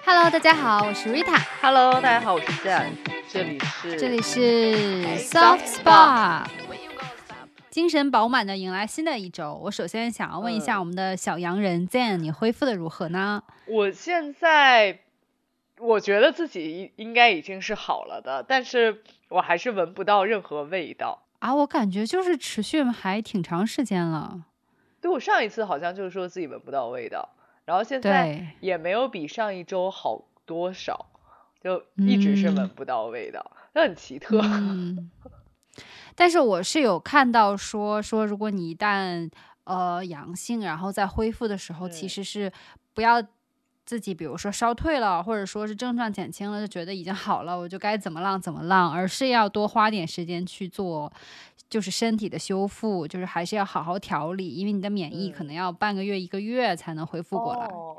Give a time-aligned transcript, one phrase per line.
[0.00, 1.38] Hello，大家好，我是 Rita。
[1.60, 2.92] Hello，大家好，我是 Jan，
[3.28, 4.74] 这里是这里是
[5.18, 6.46] Soft Spa，
[7.70, 9.54] 精神饱满的迎来新的一周。
[9.54, 13.42] 我首先想要问一下嗯我们的小洋人 Zen，你恢复的如何呢？
[13.66, 15.00] 我现在
[15.78, 21.22] 我觉得自己应该已经是好了的，但是我还是闻不到任何味道。
[21.40, 24.42] 啊，我感觉就是持续还挺长时间了。
[25.00, 27.28] 对我上一次好像就是说自己闻不到味道，
[27.64, 31.06] 然后现在，也没有比上一周好多少，
[31.60, 34.40] 就一直是闻嗯不到味道，这很奇特。
[34.42, 35.10] 嗯，
[36.16, 39.30] 但是我是有看到说说，如果你一旦
[39.64, 42.52] 呃阳性，然后在恢复的时候，其嗯实是
[42.94, 43.22] 不要
[43.84, 51.12] 自己，比如说烧退了，或者说是症状减轻了，就觉得已经好了，我就该怎么浪怎么浪，而是要多花点时间去做。
[51.72, 57.64] 就是身体的修复，就是还是要好好调理，因为你的免疫可嗯能要半个月、一个月才能恢复过来。
[57.68, 57.96] 哦，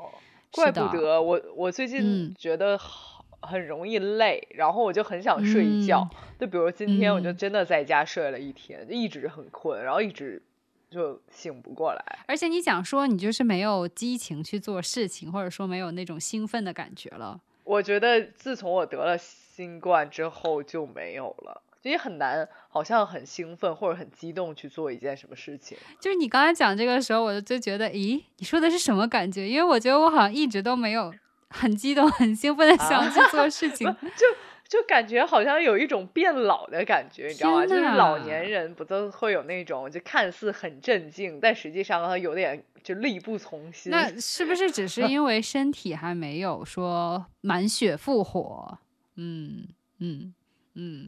[0.52, 6.08] 怪不得我我最近嗯觉得好很容易累，然后我就很想睡一觉。
[6.38, 10.40] 就比如今天我就嗯真的在家睡了一天，就一直很困，然后一直
[10.88, 12.18] 就醒不过来。
[12.28, 17.40] 而且你讲说你就是没有激情去做事情，或者说没有那种兴奋的感觉了。
[17.64, 25.76] 我觉得自从我得了新冠之后就没有了，就也很难，好像很兴奋或者很激动去做一件什么事情。
[26.00, 29.46] 就是你刚才讲这个时候，我就觉得，咦，你说的是什么感觉？
[29.46, 31.12] 因为我觉得我好像一直都没有
[31.50, 33.86] 很激动、很兴奋的想去做事情。
[34.16, 34.26] 就
[34.66, 37.66] 就感觉好像有一种变老的感觉，你知道吗？
[37.66, 43.92] 就是老年人不都会有那种就看似很镇静，但实际上他有点就力不从心。
[43.92, 48.78] 那是不是只是 因为身体还没有说满血复活？
[49.16, 50.32] 嗯嗯
[50.76, 51.06] 嗯。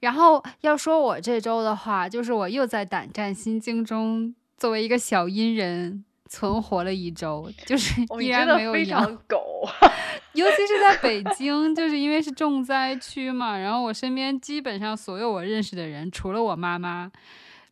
[0.00, 9.02] 然后要说我这周的话，就是我又在胆战心惊中，作为一个小阴人存活了一周，就是哦，依然没有阳。
[9.02, 9.68] 常狗。
[10.34, 17.10] 尤其是在北 京，就是因为是重灾区嘛，然后我身边基本上所有我认识的人，除了我妈妈，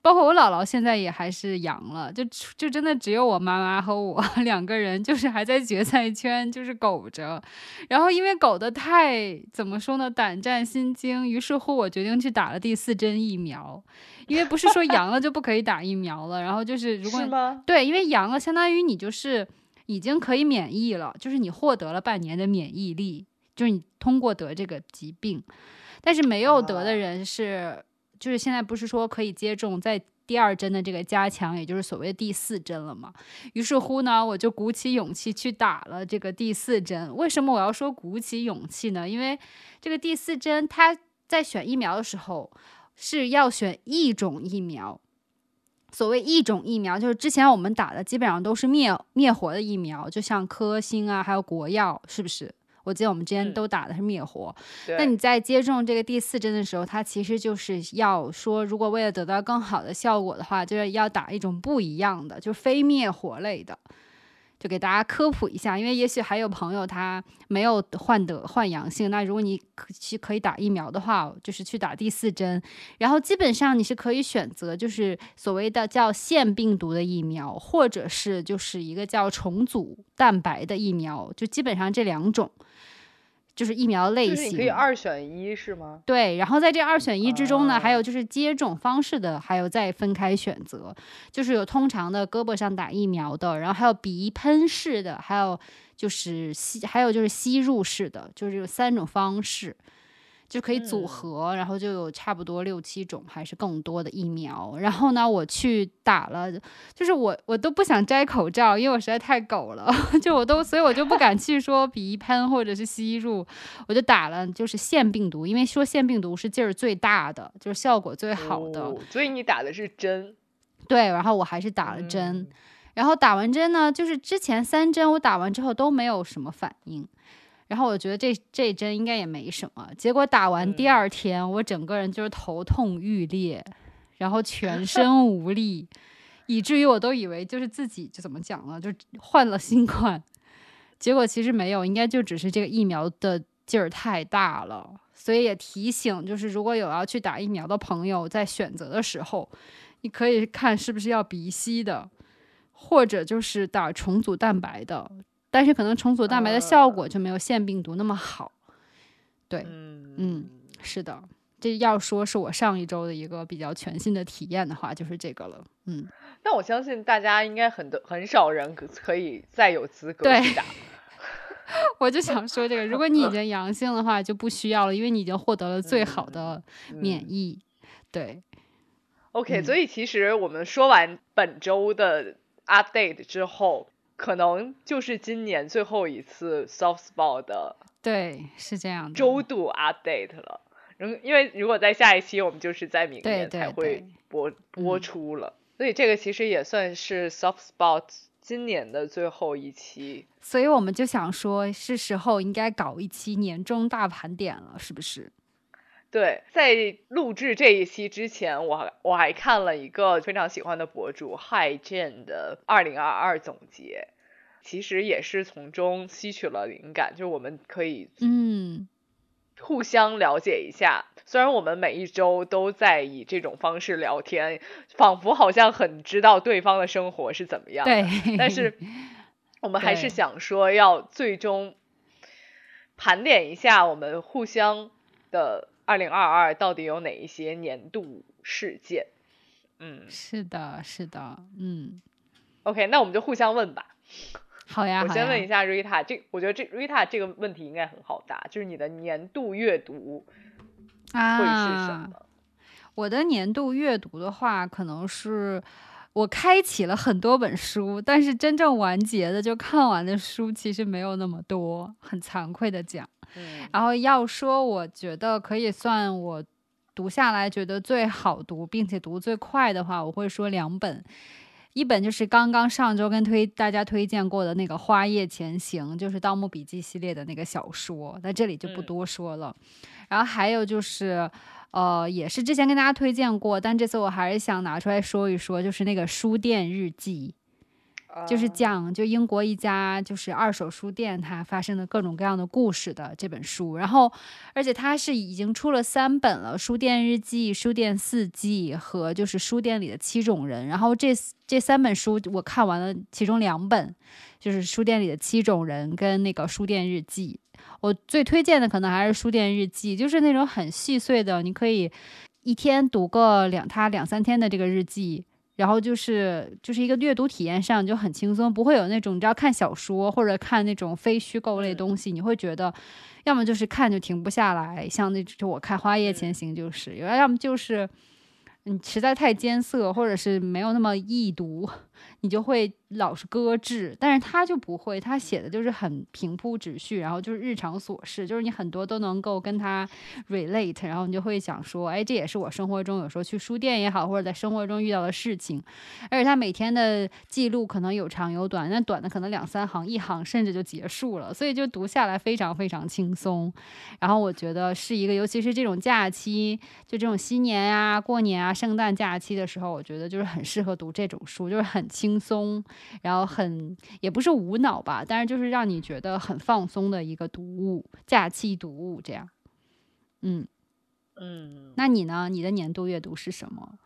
[0.07, 2.25] 包括我姥姥，现在也还是阳了，就
[2.57, 7.43] 就真的只有我妈妈和我 两个人，就是还在决赛圈，就是苟着。
[7.89, 13.83] 然后因为苟得太怎么说呢，胆战心惊，于是乎我决定去打了第四针疫苗，
[14.29, 17.29] 因为不是说阳了就不可以打疫苗了，然后就是如果是？
[17.67, 19.45] 对，因为阳了，相当于你就是
[19.87, 25.43] 已经可以免疫了，就是你获得了半年的免疫力，就是你通过得这个疾病。
[26.01, 27.83] 但是没有得的啊人是，
[28.19, 33.13] 就是现在不是说可以接种在第二针的这个加强，也就是所谓的第四针了嘛？
[33.53, 37.15] 于是乎呢，我就鼓起勇气去打了这个第四针。
[37.17, 39.09] 为什么我要说鼓起勇气呢？
[39.09, 39.39] 因为
[39.81, 40.97] 这个第四针，它
[41.29, 42.51] 在选疫苗的时候
[42.97, 45.01] 是要选一种疫苗。
[45.93, 52.53] 所谓一种疫苗，就是之前我们打的基本上都是灭灭活的疫苗，就像科兴啊，还有国药，是不是？
[52.87, 54.55] 我记得我们之前嗯都打的是灭活。
[54.87, 54.97] 对。
[54.97, 63.77] 那你在接种这个第四针的时候，它其实就是要说，如果为了得到更好的效果的话，就是要打一种不一样的，就是非灭活类的。
[64.59, 72.61] 就给大家科普一下，因为也许还有朋友他没有患得患阳性，那如果你可去可以打疫苗的话，就是去打第四针，
[72.99, 82.51] 然后基本上你是可以选择就是所谓的叫腺病毒的疫苗，或者是就是一个叫重组蛋白的疫苗，就基本上这两种。
[83.57, 84.37] 就是疫苗类型。
[84.37, 86.01] 就是你可以二选一是吗？
[86.07, 90.95] 对，然后在这二选一之中呢，还啊有就是接种方式的，还有再分开选择，
[91.33, 95.59] 就是有通常的胳膊上打疫苗的，然后还有鼻喷式的，还有
[95.97, 99.75] 就是吸，还有就是吸入式的，就是有三种方式。
[100.49, 104.77] 就可以组嗯合，然后就有差不多六七种还是更多的疫苗。
[104.79, 106.51] 然后呢，我去打了，
[106.95, 109.93] 就是我我都不想摘口罩，因为我实在太狗了，
[110.23, 113.47] 就我都所以我就不敢去说鼻喷或者是吸入，
[113.89, 118.83] 我就打了就是腺病毒，因为说腺病毒是劲儿最大的，就是效果最好的。
[118.83, 120.35] 哦所以你打的是针。
[120.89, 122.47] 对，然后我还是打了针，嗯
[122.95, 127.07] 然后打完针呢，就是之前三针我打完之后都没有什么反应。
[127.69, 133.65] 然后我觉得这这针应该也没什么，结果打完第嗯二天，我整个人就是头痛欲裂，
[134.19, 135.89] 然后全 身无力，
[136.47, 140.23] 以至于我都以为就是自己就怎么讲呢，就患了新冠。
[140.99, 144.89] 结果其实没有，应该就只是这个疫苗的劲儿太大了。
[145.13, 149.49] 所以也提醒，就是如果有要去打疫苗的朋友，在选择的时候，
[150.03, 152.09] 你可以看是不是要鼻吸的，
[152.73, 155.11] 或者就是打重组蛋白的。
[155.57, 158.53] 但是可能重组蛋白的效果就没有腺病毒那么好。
[159.49, 160.51] 对，嗯嗯，
[160.83, 161.19] 是的，
[161.59, 165.65] 这要说是我上一周的一个比较全新的体验的话，就是这个了。
[165.87, 166.07] 嗯，
[166.43, 170.63] 但我相信大家应该很多很少人可可以再有资格对去打。
[171.99, 176.63] 我就想说这个，如果你已经 阳性的话，就不需要了，因为你已经获得了最好的
[176.93, 177.59] 免疫。
[178.13, 178.43] 对
[179.33, 182.37] ，OK，嗯所以其实我们说完本周的
[182.67, 189.15] update 之后，可能就是今年最后一次 soft spot 的对，是这样的。
[189.15, 190.61] 周度 update 了。
[190.99, 198.05] 如因为如果在下一期，我们就是在明年才会对播播嗯出了，所以这个其实也算是 soft spot
[198.41, 200.27] 今年的最后一期。
[200.41, 205.31] 所以我们就想说，是时候应该搞一期年终大盘点了，是不是？
[206.11, 214.09] 对，在录制这一期之前，我还我还看了一个非常喜欢的博主 Hi Jane 的二零二二总结，
[214.63, 218.89] 其实也是从中吸取了灵感，就是我们可以嗯，
[219.61, 221.05] 互相了解一下。
[221.27, 224.61] 虽然我们每一周都在以这种方式聊天，
[224.95, 228.37] 仿佛好像很知道对方的生活是怎么样的，对。
[228.39, 228.79] 但是
[229.61, 231.75] 我们还是想说要最终
[232.97, 234.91] 盘点一下我们互相
[235.33, 239.07] 的二零二二到底有哪一些年度事件。
[239.79, 242.01] 嗯是的，是的，嗯
[242.65, 243.95] ，，OK，那我们就互相问吧。
[244.67, 250.25] 好呀，我先问一下 Rita，这我觉得这 Rita 这个问题应该很好答，就是你的年度阅读
[251.13, 252.27] 会是什啊，么？
[252.95, 255.63] 我的年度阅读的话，可能是
[256.15, 263.07] 我开启了很多本书，但是真正完结的就看完的书其实没有那么多，很惭愧的讲。
[263.35, 266.45] 嗯然后要说，我觉得可以算我
[266.95, 271.05] 读下来觉得最好读，并且读最快的话，我会说两本。
[271.75, 279.55] 一本就是刚刚上周跟推大家推荐过的那个《花叶前行》，就是《盗墓笔记》系列的那个小说，在这里就不嗯多说了。
[280.09, 281.31] 然后还有就是，
[281.73, 287.35] 呃，也是之前跟大家推荐过，但这次我还是想拿出来说一说，就是那个书店日记。
[288.25, 294.11] 就是啊讲就英国一家就是二手书店它发生的各种各样的故事的这本书，然后
[294.55, 300.67] 而且它是已经出了三本了，《书店日记》、《书店四季》和就是书店里的七种人。
[300.67, 301.15] 然后这
[301.47, 303.95] 这三本书我看完了，其中两本
[304.39, 307.39] 就是书店里的七种人跟那个书店日记。
[307.81, 311.91] 我最推荐的可能还是书店日记，就是那种很细碎的，你可以
[312.43, 315.25] 一天读个两它两三天的这个日记。
[315.57, 321.77] 然后就是就是一个阅读体验上就很轻松，不会有那种你知道看小说或者看那种非虚构类嗯。
[321.77, 322.73] 东西，你会觉得
[323.25, 327.89] 要么就是看就停不下来，像那就我看《花叶前行》就是，要么就是
[328.65, 331.69] 你实在太艰涩或者是没有那么易读，
[332.27, 333.97] 你就会老是搁置。
[334.01, 339.89] 但是他就不会，他写的就是很平铺直叙，然后就是日常琐事，就是你很多都能够跟他
[340.29, 345.63] relate，然后你就会想说，哎，这也是我生活中有时候去书店也好，或者在生活中遇到的事情。
[346.11, 353.53] 而且他每天的记录可能有长有短，那短的可能两三行、一行甚至就结束了，所以就读下来非常非常轻松。
[354.01, 362.63] 然后我觉得是一个，尤其是这种假期，就这种新年啊、过年啊、圣诞假期的时候，我觉得就是很适合读这种书，就是很轻松，
[363.03, 369.29] 然后很也不是无脑吧，但是就是让你觉得很放松的一个读物，假期读物这样。
[370.23, 370.47] 嗯，
[371.17, 372.29] 嗯，那你呢？
[372.29, 373.79] 你的年度阅读是什么？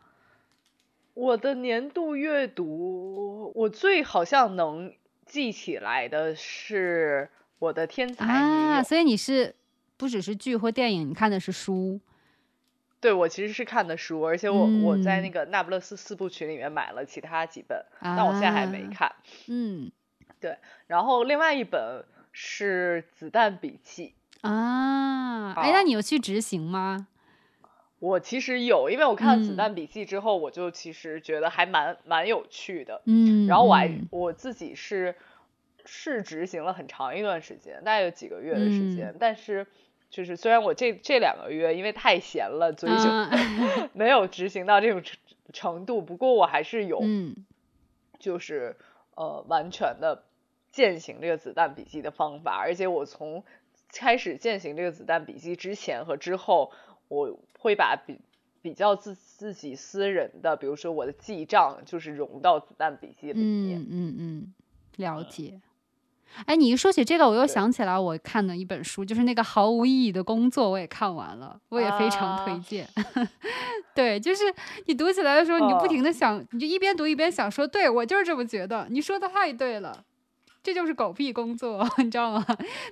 [1.13, 4.93] 我的年度阅读，我最好像能
[5.25, 7.29] 记起来的是
[7.59, 8.25] 我的天才。
[8.25, 9.53] 啊，所以你是
[9.97, 11.99] 不只是剧或电影，你看的是书。
[13.01, 19.15] 对我其实是看的书，而且我、我在那嗯个那不勒斯四部曲里面买了其他几本，但我现在还没啊看。
[19.47, 19.91] 嗯
[20.39, 24.13] 对然后另外一本是《子弹笔记》，
[24.47, 27.07] 啊，哎，那你有去执行吗？
[27.99, 33.01] 我其实有，因为我看了《子嗯弹笔记》之后，我就其实觉得还蛮蛮有趣的。
[33.05, 35.15] 嗯，然后我还嗯我自己是
[35.85, 39.67] 是执行了很长一段时间，大概有几个月的时间，嗯但是
[40.11, 43.31] 就是虽然我这这两个月因为太闲了，所以就啊
[43.93, 45.17] 没有执行到这种程
[45.51, 47.35] 程度，不过我还是有嗯
[48.19, 48.75] 就是
[49.15, 50.23] 呃完全的
[50.71, 53.43] 践行这个子弹笔记的方法，而且我从
[53.93, 56.71] 开始践行这个子弹笔记之前和之后，
[57.07, 58.19] 我会把比
[58.61, 63.79] 比较自自己私人的，比如说我的记账，就是融到子弹笔记里面。
[63.81, 64.53] 嗯嗯嗯，
[64.97, 65.59] 了解。
[66.45, 72.87] 哎，你一说起这个，我又想起来我看的一本书，就是那个毫无意义的工作，我也看完了，我也非常推啊荐。
[73.93, 74.43] 对，就是
[74.85, 80.05] 你读起来的时候，你就不哦停的想，你就一边读一边想说，对我就是这么觉得，你说的太对了。
[80.63, 82.45] 这就是狗屁工作， 你知道吗？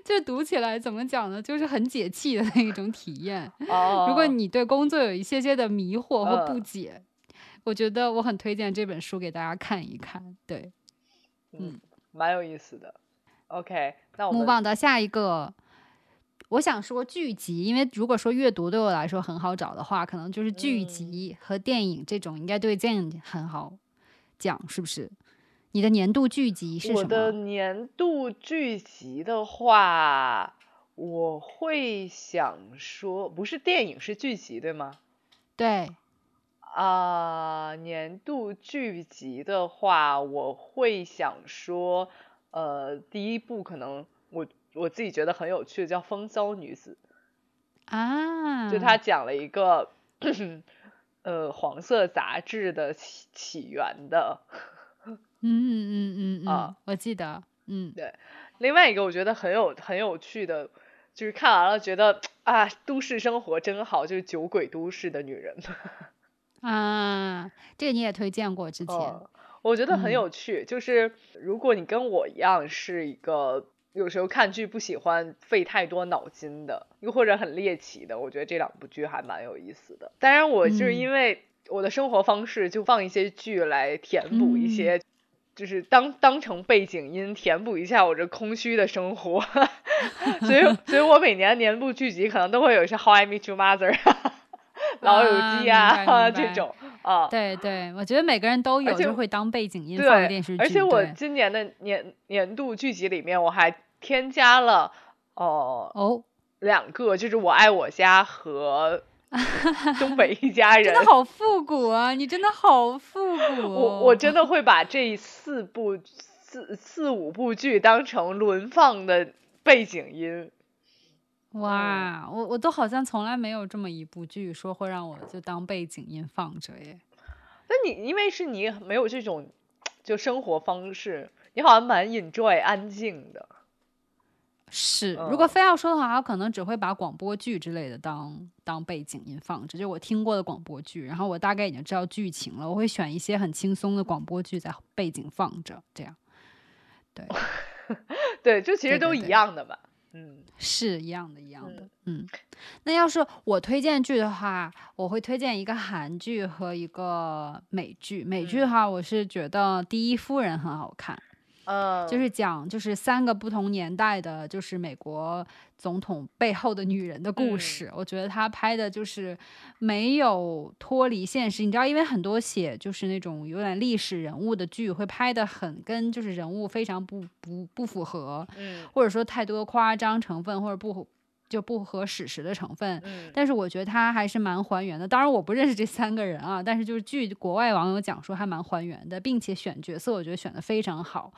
[0.03, 1.39] 就是读起来怎么讲呢？
[1.39, 3.45] 就是很解气的那一种体验。
[3.67, 7.03] 哦，如果你对工作有一些些的迷惑或不嗯解，
[7.63, 10.35] 我觉得我很推荐这本书给大家看一看。
[10.47, 10.71] 对，
[11.53, 11.79] 嗯
[12.11, 12.91] 蛮有意思的。
[13.49, 15.53] OK，那我目们望到下一个。
[16.49, 23.73] 我想说剧集，因为如果说阅读对我来说很好找的话，可能就是剧嗯集和电影这种，应该对这样很好
[24.39, 25.11] 讲，是不是？
[25.73, 27.31] 你的年度剧集是什么我的？
[27.31, 30.55] 年度剧集的话，
[30.95, 34.93] 我会想说，不是电影是剧集对吗？
[35.55, 35.87] 对，
[36.61, 42.09] 啊、年度剧集的话，我会想说，
[42.51, 46.97] 呃，第一部可能我我自己觉得很有趣的叫《风骚女子》，
[47.95, 49.91] 啊，就他讲了一个
[51.23, 54.39] 呃黄色杂志的起起源的。
[55.05, 58.13] 嗯嗯嗯嗯嗯， 啊我记得，嗯对
[58.57, 60.69] 另外一个我觉得很有很有趣的，
[61.13, 65.55] 就是看完了觉得啊，都市生活真好，就是《酒鬼都市的女人》。
[66.61, 69.27] 啊，这个你也推荐过之前，嗯，
[69.61, 70.65] 我觉得很嗯有趣。
[70.65, 71.11] 就是
[71.41, 80.11] 如果你跟我一样是一个有时候看剧不喜欢费太多脑筋的，又或者很猎奇的，我觉得这两部剧还蛮有意思的。
[80.19, 85.01] 当然，我就是嗯因为我的生活方式就放一些剧来填补一嗯些。
[85.55, 89.41] 就是当当成背景音填补一下我这空虚的生活，
[90.47, 93.93] 所以所以我每年年度剧集可能都会有一些《How I Met Your Mother》
[95.01, 100.63] 老友记啊啊这种啊，对对，我觉得每个人都有，且就会当背景音放电视剧。
[100.63, 104.91] 而且我今年的年年度剧集里面，我还添加了
[105.35, 106.23] 哦、哦，
[106.59, 109.01] 两个，就是《我爱我家》和
[109.99, 110.93] 《东北一家人真》。
[110.99, 112.13] 的好复古啊！
[112.13, 113.69] 你真的好复古、哦。
[113.69, 119.29] 我我真的会把这四部四四五部剧当成轮放的
[119.63, 120.51] 背景音。
[121.53, 126.99] 哇，我我都好像从来没有这么一部剧说会让我就当背景音放着耶。
[127.67, 129.49] 那你因为是你没有这种
[130.03, 133.47] 就生活方式，你好像蛮 enjoy 安静的。
[134.71, 146.15] 是，如果嗯非要说的话，我可能只会把广播剧之类的当当背景音放着，就我听过的广播剧，然后我大概已经知道剧情了，我会选一些很轻松的广播剧在背景放着，这样。
[147.15, 147.25] 对，
[148.43, 149.75] 对，就其实都一对对对样的嘛。
[150.13, 151.87] 嗯是一样的，一样的。
[152.05, 152.25] 嗯，
[152.83, 158.23] 那要是我推荐剧的话，我会推荐一个韩剧和一个美剧。
[158.23, 161.21] 美剧的嗯话，我是觉得《第一夫人》很好看。
[161.71, 165.45] 嗯，就是讲就是三个不同年代的，就是美国
[165.77, 167.91] 总统背后的女人的故嗯事。
[167.95, 169.37] 我觉得他拍的就是
[169.77, 181.07] 没有脱离现实，你知道，因为很多写就是那种有点历史人物的剧，会拍的很跟就是人物非常不不不符合，嗯或者说太多夸张成分，或者不
[181.49, 183.01] 就不合史实的成分。
[183.03, 185.07] 嗯但是我觉得它还是蛮还原的。
[185.07, 191.33] 当然我不认识这三个人啊，但是就是据国外网友讲说还蛮还原的，并且选角色我觉得选的非常好。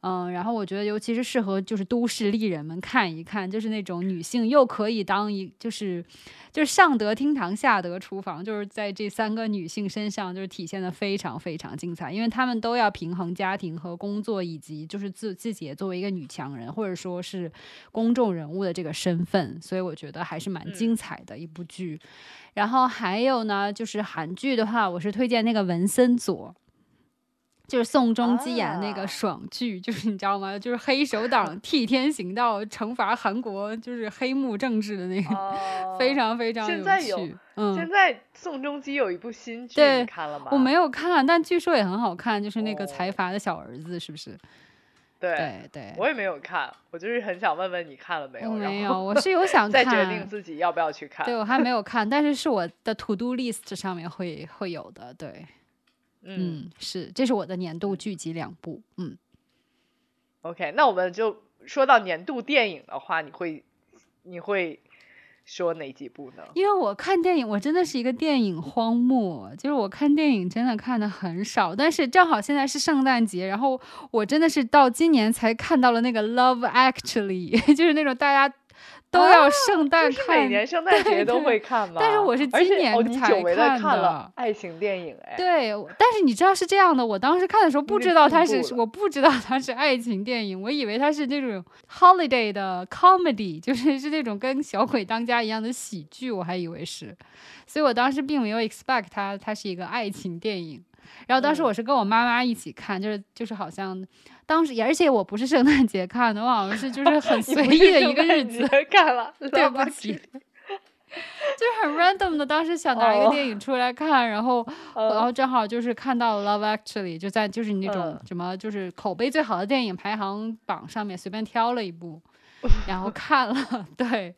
[0.00, 6.04] 嗯，然后我觉得尤其是适合就是都市丽人们看一看，就是那种女性又可以当一就是
[6.52, 17.50] 就是上得厅堂下得厨房，就是在这三个女性身上就是体现的非常非常精彩，因为她们都要平衡家庭和工作，以及就是自自己也作为一个女强人或者说是
[17.90, 21.98] 公众人物的这个身份，所以我觉得还是蛮嗯精彩的一部剧。
[22.54, 26.54] 然后还有呢，就是韩剧的话，我是推荐那个文森佐。
[27.68, 30.58] 就是宋仲基演的那啊个爽剧，就是你知道吗？
[30.58, 37.36] 就是黑手党 替天行道，惩罚韩国就是黑幕政治的那个，哦非常非常现在有趣。
[37.56, 40.48] 嗯，现在宋仲基有一部新剧，对你看了吗？
[40.50, 44.36] 我没有看，但据说也很好看，就是那个哦财阀的小儿子，是不是？
[45.20, 51.26] 对，对对，我也没有看，我就是很想问问你看了没有，我没有，我是有 想再，决定自己要不要去看。
[51.26, 55.12] 对我还没有 看，但是是我的 to do list 上面会会有的。
[55.14, 55.44] 对，
[56.22, 58.80] 嗯嗯，是，这是我的年度剧集两部。
[58.96, 59.16] 嗯
[60.42, 63.64] ，，OK，那我们就说到年度电影的话，你会
[64.24, 64.80] 你会
[65.44, 66.42] 说哪几部呢？
[66.54, 71.74] 因为我看电影，我真的是一个电影荒漠，就是我看电影真的看的很少。
[71.74, 78.54] 但是正好现在是圣诞节，然后我真的是到今年才看到了那个《Love Actually》， 就是那种大家
[79.10, 81.96] 都要圣诞看，每年圣诞节都会看吗？
[81.98, 97.16] 但是我是今年才看的看了爱情电影，哎，对，但是你知道是这样的，我当时看的时候不知道它是，我不知道它是爱情电影，我以为它是那种 holiday 的 comedy，就是是那种跟《小鬼当家》一样的喜剧，我还以为是，
[97.66, 100.84] 所以我当时并没有 expect 它它是一个爱情电影。
[101.26, 104.04] 然后当时嗯我是跟我妈妈一起看，就是就是好像
[104.48, 110.14] 当时，而且我不是圣诞节看的，我好像是就是很随意的一个日子， 看了， 对不起
[111.58, 122.20] 就是很 random 的，当时想拿一个电影出来看，然后然后正好就是看到了 Love Actually，就在就是那种什么就是口碑最好的电影排行榜上面随便挑了一部，
[122.86, 124.34] 然后看了，对。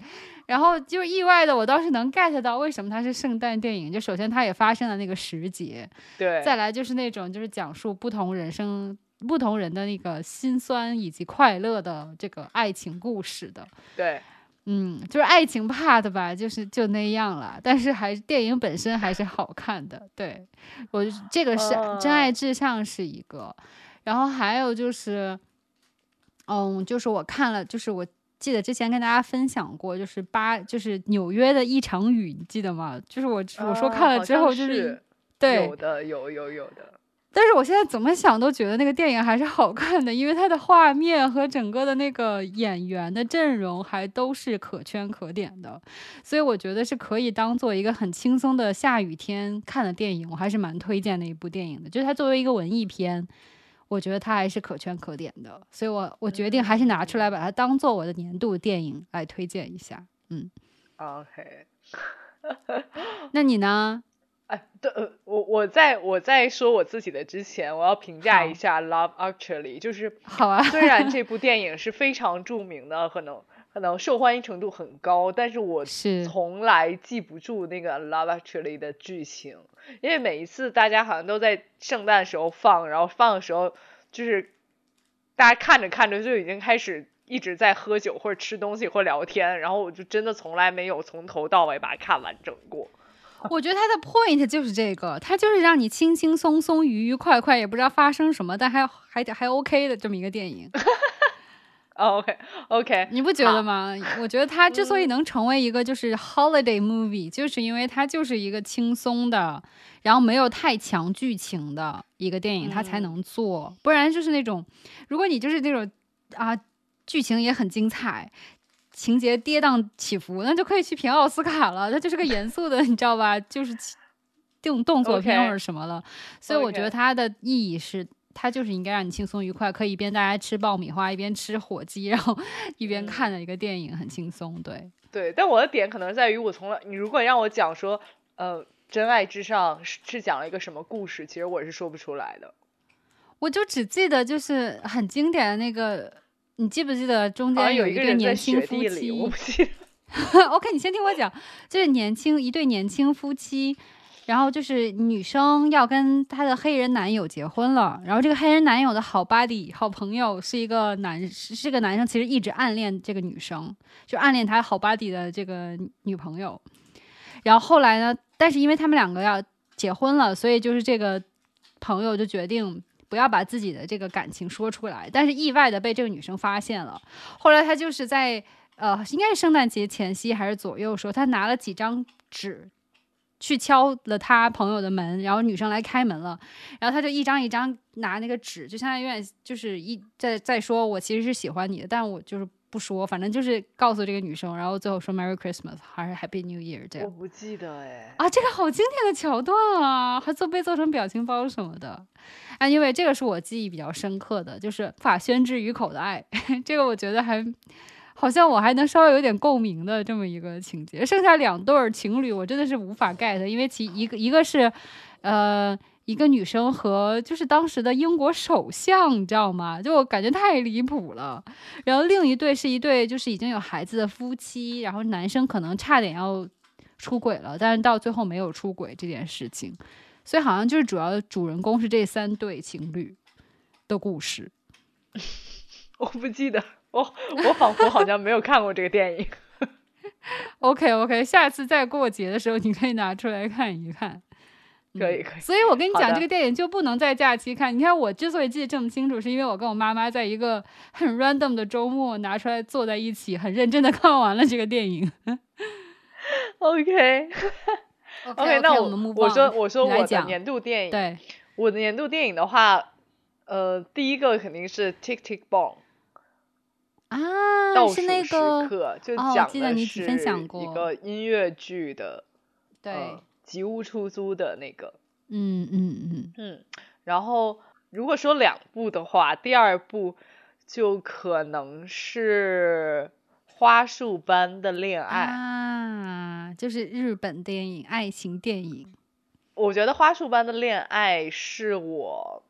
[0.47, 3.93] 然后就意外的，我倒是能 get 到为什么它是圣诞电影。
[3.93, 5.88] 就首先它也发生了那个时节，
[6.19, 6.43] 对。
[6.43, 13.66] 再来就是那种就是讲述不同人生、不同人的那个心酸以及快乐的这个爱情故事的。
[13.96, 14.20] 对，
[14.66, 17.60] 嗯，就是爱情 part 吧，就是就那样了。
[17.62, 20.08] 但是还电影本身还是好看的。
[20.14, 20.46] 对
[20.90, 23.54] 我这个是真爱至上是一个，
[24.04, 25.38] 然后还有就是，
[26.46, 28.06] 嗯，就是我看了，就是我。
[28.40, 32.98] 记得之前跟大家分享过，就是八，就是纽约的一场雨，你记得吗？
[33.06, 34.98] 就是我我说看了之后，就是
[35.38, 36.98] 对，有的有有有的。
[37.32, 45.80] 但是我现在怎么想都觉得那个电影还是好看的，因为它的画面和整个的那个演员的阵容还都是可圈可点的，
[46.25, 53.26] 所以我觉得是可以当做一个很轻松的下雨天看的电影，我还是蛮推荐的一部电影的，就是它作为一个文艺片。
[53.88, 60.06] 我觉得它还是可圈可点的，所以我我决定还是拿出来把它当做我的年度电影来推荐一下。
[60.28, 60.49] 嗯
[60.96, 61.66] ，OK，
[63.32, 64.04] 那你呢？
[64.50, 64.92] 哎，对，
[65.25, 70.62] 我我在我在说我自己的之前，我要评价一下《Love Actually》，就是好啊。
[70.64, 73.42] 虽然这部电影是非常著名的，可能。
[73.73, 79.59] 可能受欢迎程度很高，但是我从来记不住那个《Love Actually》的剧情，
[80.00, 83.73] 因为每一次大家好像都在圣诞时候放，然后放的时候
[84.11, 84.50] 就是
[85.37, 92.90] 大家看着看着就已经开始一直在喝酒或者吃东西或聊天，然后我就真的从来没有从头到尾把它看完整过。
[93.49, 100.70] 我觉得它的 point 就是这个，它就是让你轻轻松松、愉愉快快，也不知道发生什么，但还还还 OK 的这么一个电影。
[101.94, 103.94] OK，OK，你不觉得吗？
[104.20, 109.62] 我觉得它之所以能成为一个就是 holiday movie，就是因为它就是一个轻松的，
[110.02, 113.76] 然后没有太强剧情的一个电影，它才能做。
[113.82, 114.64] 不然就是那种，
[115.09, 115.90] 如果你就是那种
[116.37, 116.59] 啊，
[117.06, 118.32] 剧情也很精彩，
[119.00, 121.90] 情节跌宕起伏，那就可以去评奥斯卡了。
[121.90, 123.40] 它就是个严肃的， 你知道吧？
[123.40, 123.74] 就是
[124.61, 126.05] 动动作片或者什么的。
[126.38, 128.07] 所以我觉得它的意义是。
[128.33, 132.35] 它就是应该让你轻松愉快，可以一边大家吃爆米花，一边吃火鸡，然后
[132.79, 134.62] 一边看的一个电影，很轻松。
[134.62, 138.01] 对对，但我的点可能在于，我从来你如果让我讲说，
[138.37, 142.55] 呃，真爱至上是是讲了一个什么故事，其实我是说不出来的。
[143.40, 146.11] 我就只记得就是很经典的那个，
[146.61, 149.11] 你记不记得中间有一对年轻夫妻？
[149.11, 149.70] 我不记得。
[150.51, 151.33] OK，你先听我讲，
[151.68, 153.77] 就是年轻一对年轻夫妻。
[154.27, 163.75] 然后就是女生要跟她的黑人男友结婚了，然后这个黑人男友的好 buddy 好朋友是一个男，是个男生，其实一直暗恋这个女生，
[164.07, 166.61] 就暗恋他好 buddy 的这个女朋友。
[167.42, 169.42] 然后后来呢，但是因为他们两个要
[169.75, 171.20] 结婚了，所以就是这个
[171.81, 176.99] 朋友就决定不要把自己的这个感情说出来，但是意外的被这个女生发现了。
[177.38, 178.42] 后来他就是在
[178.77, 182.70] 呃，应该是圣诞节前夕还是左右时候，他拿了几张纸。
[183.42, 186.38] 去敲了他朋友的门，然后女生来开门了，
[186.79, 189.09] 然后他就一张一张拿那个纸，就相当于
[189.42, 197.06] 就是一在在说，我其实是喜欢你的，但我就是不说，反正就是告诉这个女生，然后最后说 Merry Christmas 还是 Happy New Year 这样。
[197.06, 198.14] 我不记得哎。
[198.16, 202.06] 啊，这个好经典的桥段啊，还做被做成表情包什么的。
[202.59, 206.24] 啊，因为这个是我记忆比较深刻的，就是无法宣之于口的爱，
[206.64, 207.44] 这个我觉得还。
[208.12, 214.70] 好像我还能稍微有点共鸣的这么一个情节，剩下两对情侣我真的是无法 get，因为其一个一个是，
[215.22, 215.74] 呃，
[216.11, 219.81] 一个女生和就是当时的英国首相，你知道吗？
[219.81, 221.42] 就我感觉太离谱了。
[221.85, 226.46] 然后另一对是一对就是已经有孩子的夫妻，然后男生可能差点要
[226.99, 229.77] 出轨了，但是到最后没有出轨这件事情，
[230.25, 233.16] 所以好像就是主要主人公是这三对情侣
[233.87, 234.51] 的故事。
[235.99, 236.62] 我不记得。
[236.90, 237.14] 我
[237.46, 239.25] 我仿佛好像没有看过这个电影。
[240.59, 244.20] OK OK，下次再过节的时候你可以拿出来看一看。
[244.98, 245.40] 可以可以。
[245.40, 247.76] 所以我跟你讲，这个电影就不能在假期看。
[247.76, 255.11] 你看我之所以记得这么清楚，是因为我跟我妈妈在一个很 random 的周末拿出来坐在一起，很认真的看完了这个电影。
[256.59, 257.29] OK
[258.37, 261.16] OK，那我我说我说我的年度电影，对，
[261.57, 262.92] 我的年度电影的话，
[263.46, 265.76] 呃，第一个肯定是 Tick Tick Boom。
[267.09, 267.18] 啊，
[267.88, 272.22] 是那个就讲的是一个音乐剧的，
[272.81, 273.16] 对，
[273.50, 274.94] 吉屋出租的那个，
[275.26, 276.64] 嗯嗯嗯嗯。
[277.02, 277.58] 然后
[277.90, 280.14] 如果说两部的话，第二部
[280.68, 283.10] 就可能是
[283.46, 288.86] 花束般的恋爱啊，就是日本电影、爱情电影。
[289.54, 292.44] 我觉得《花束般的恋爱》是我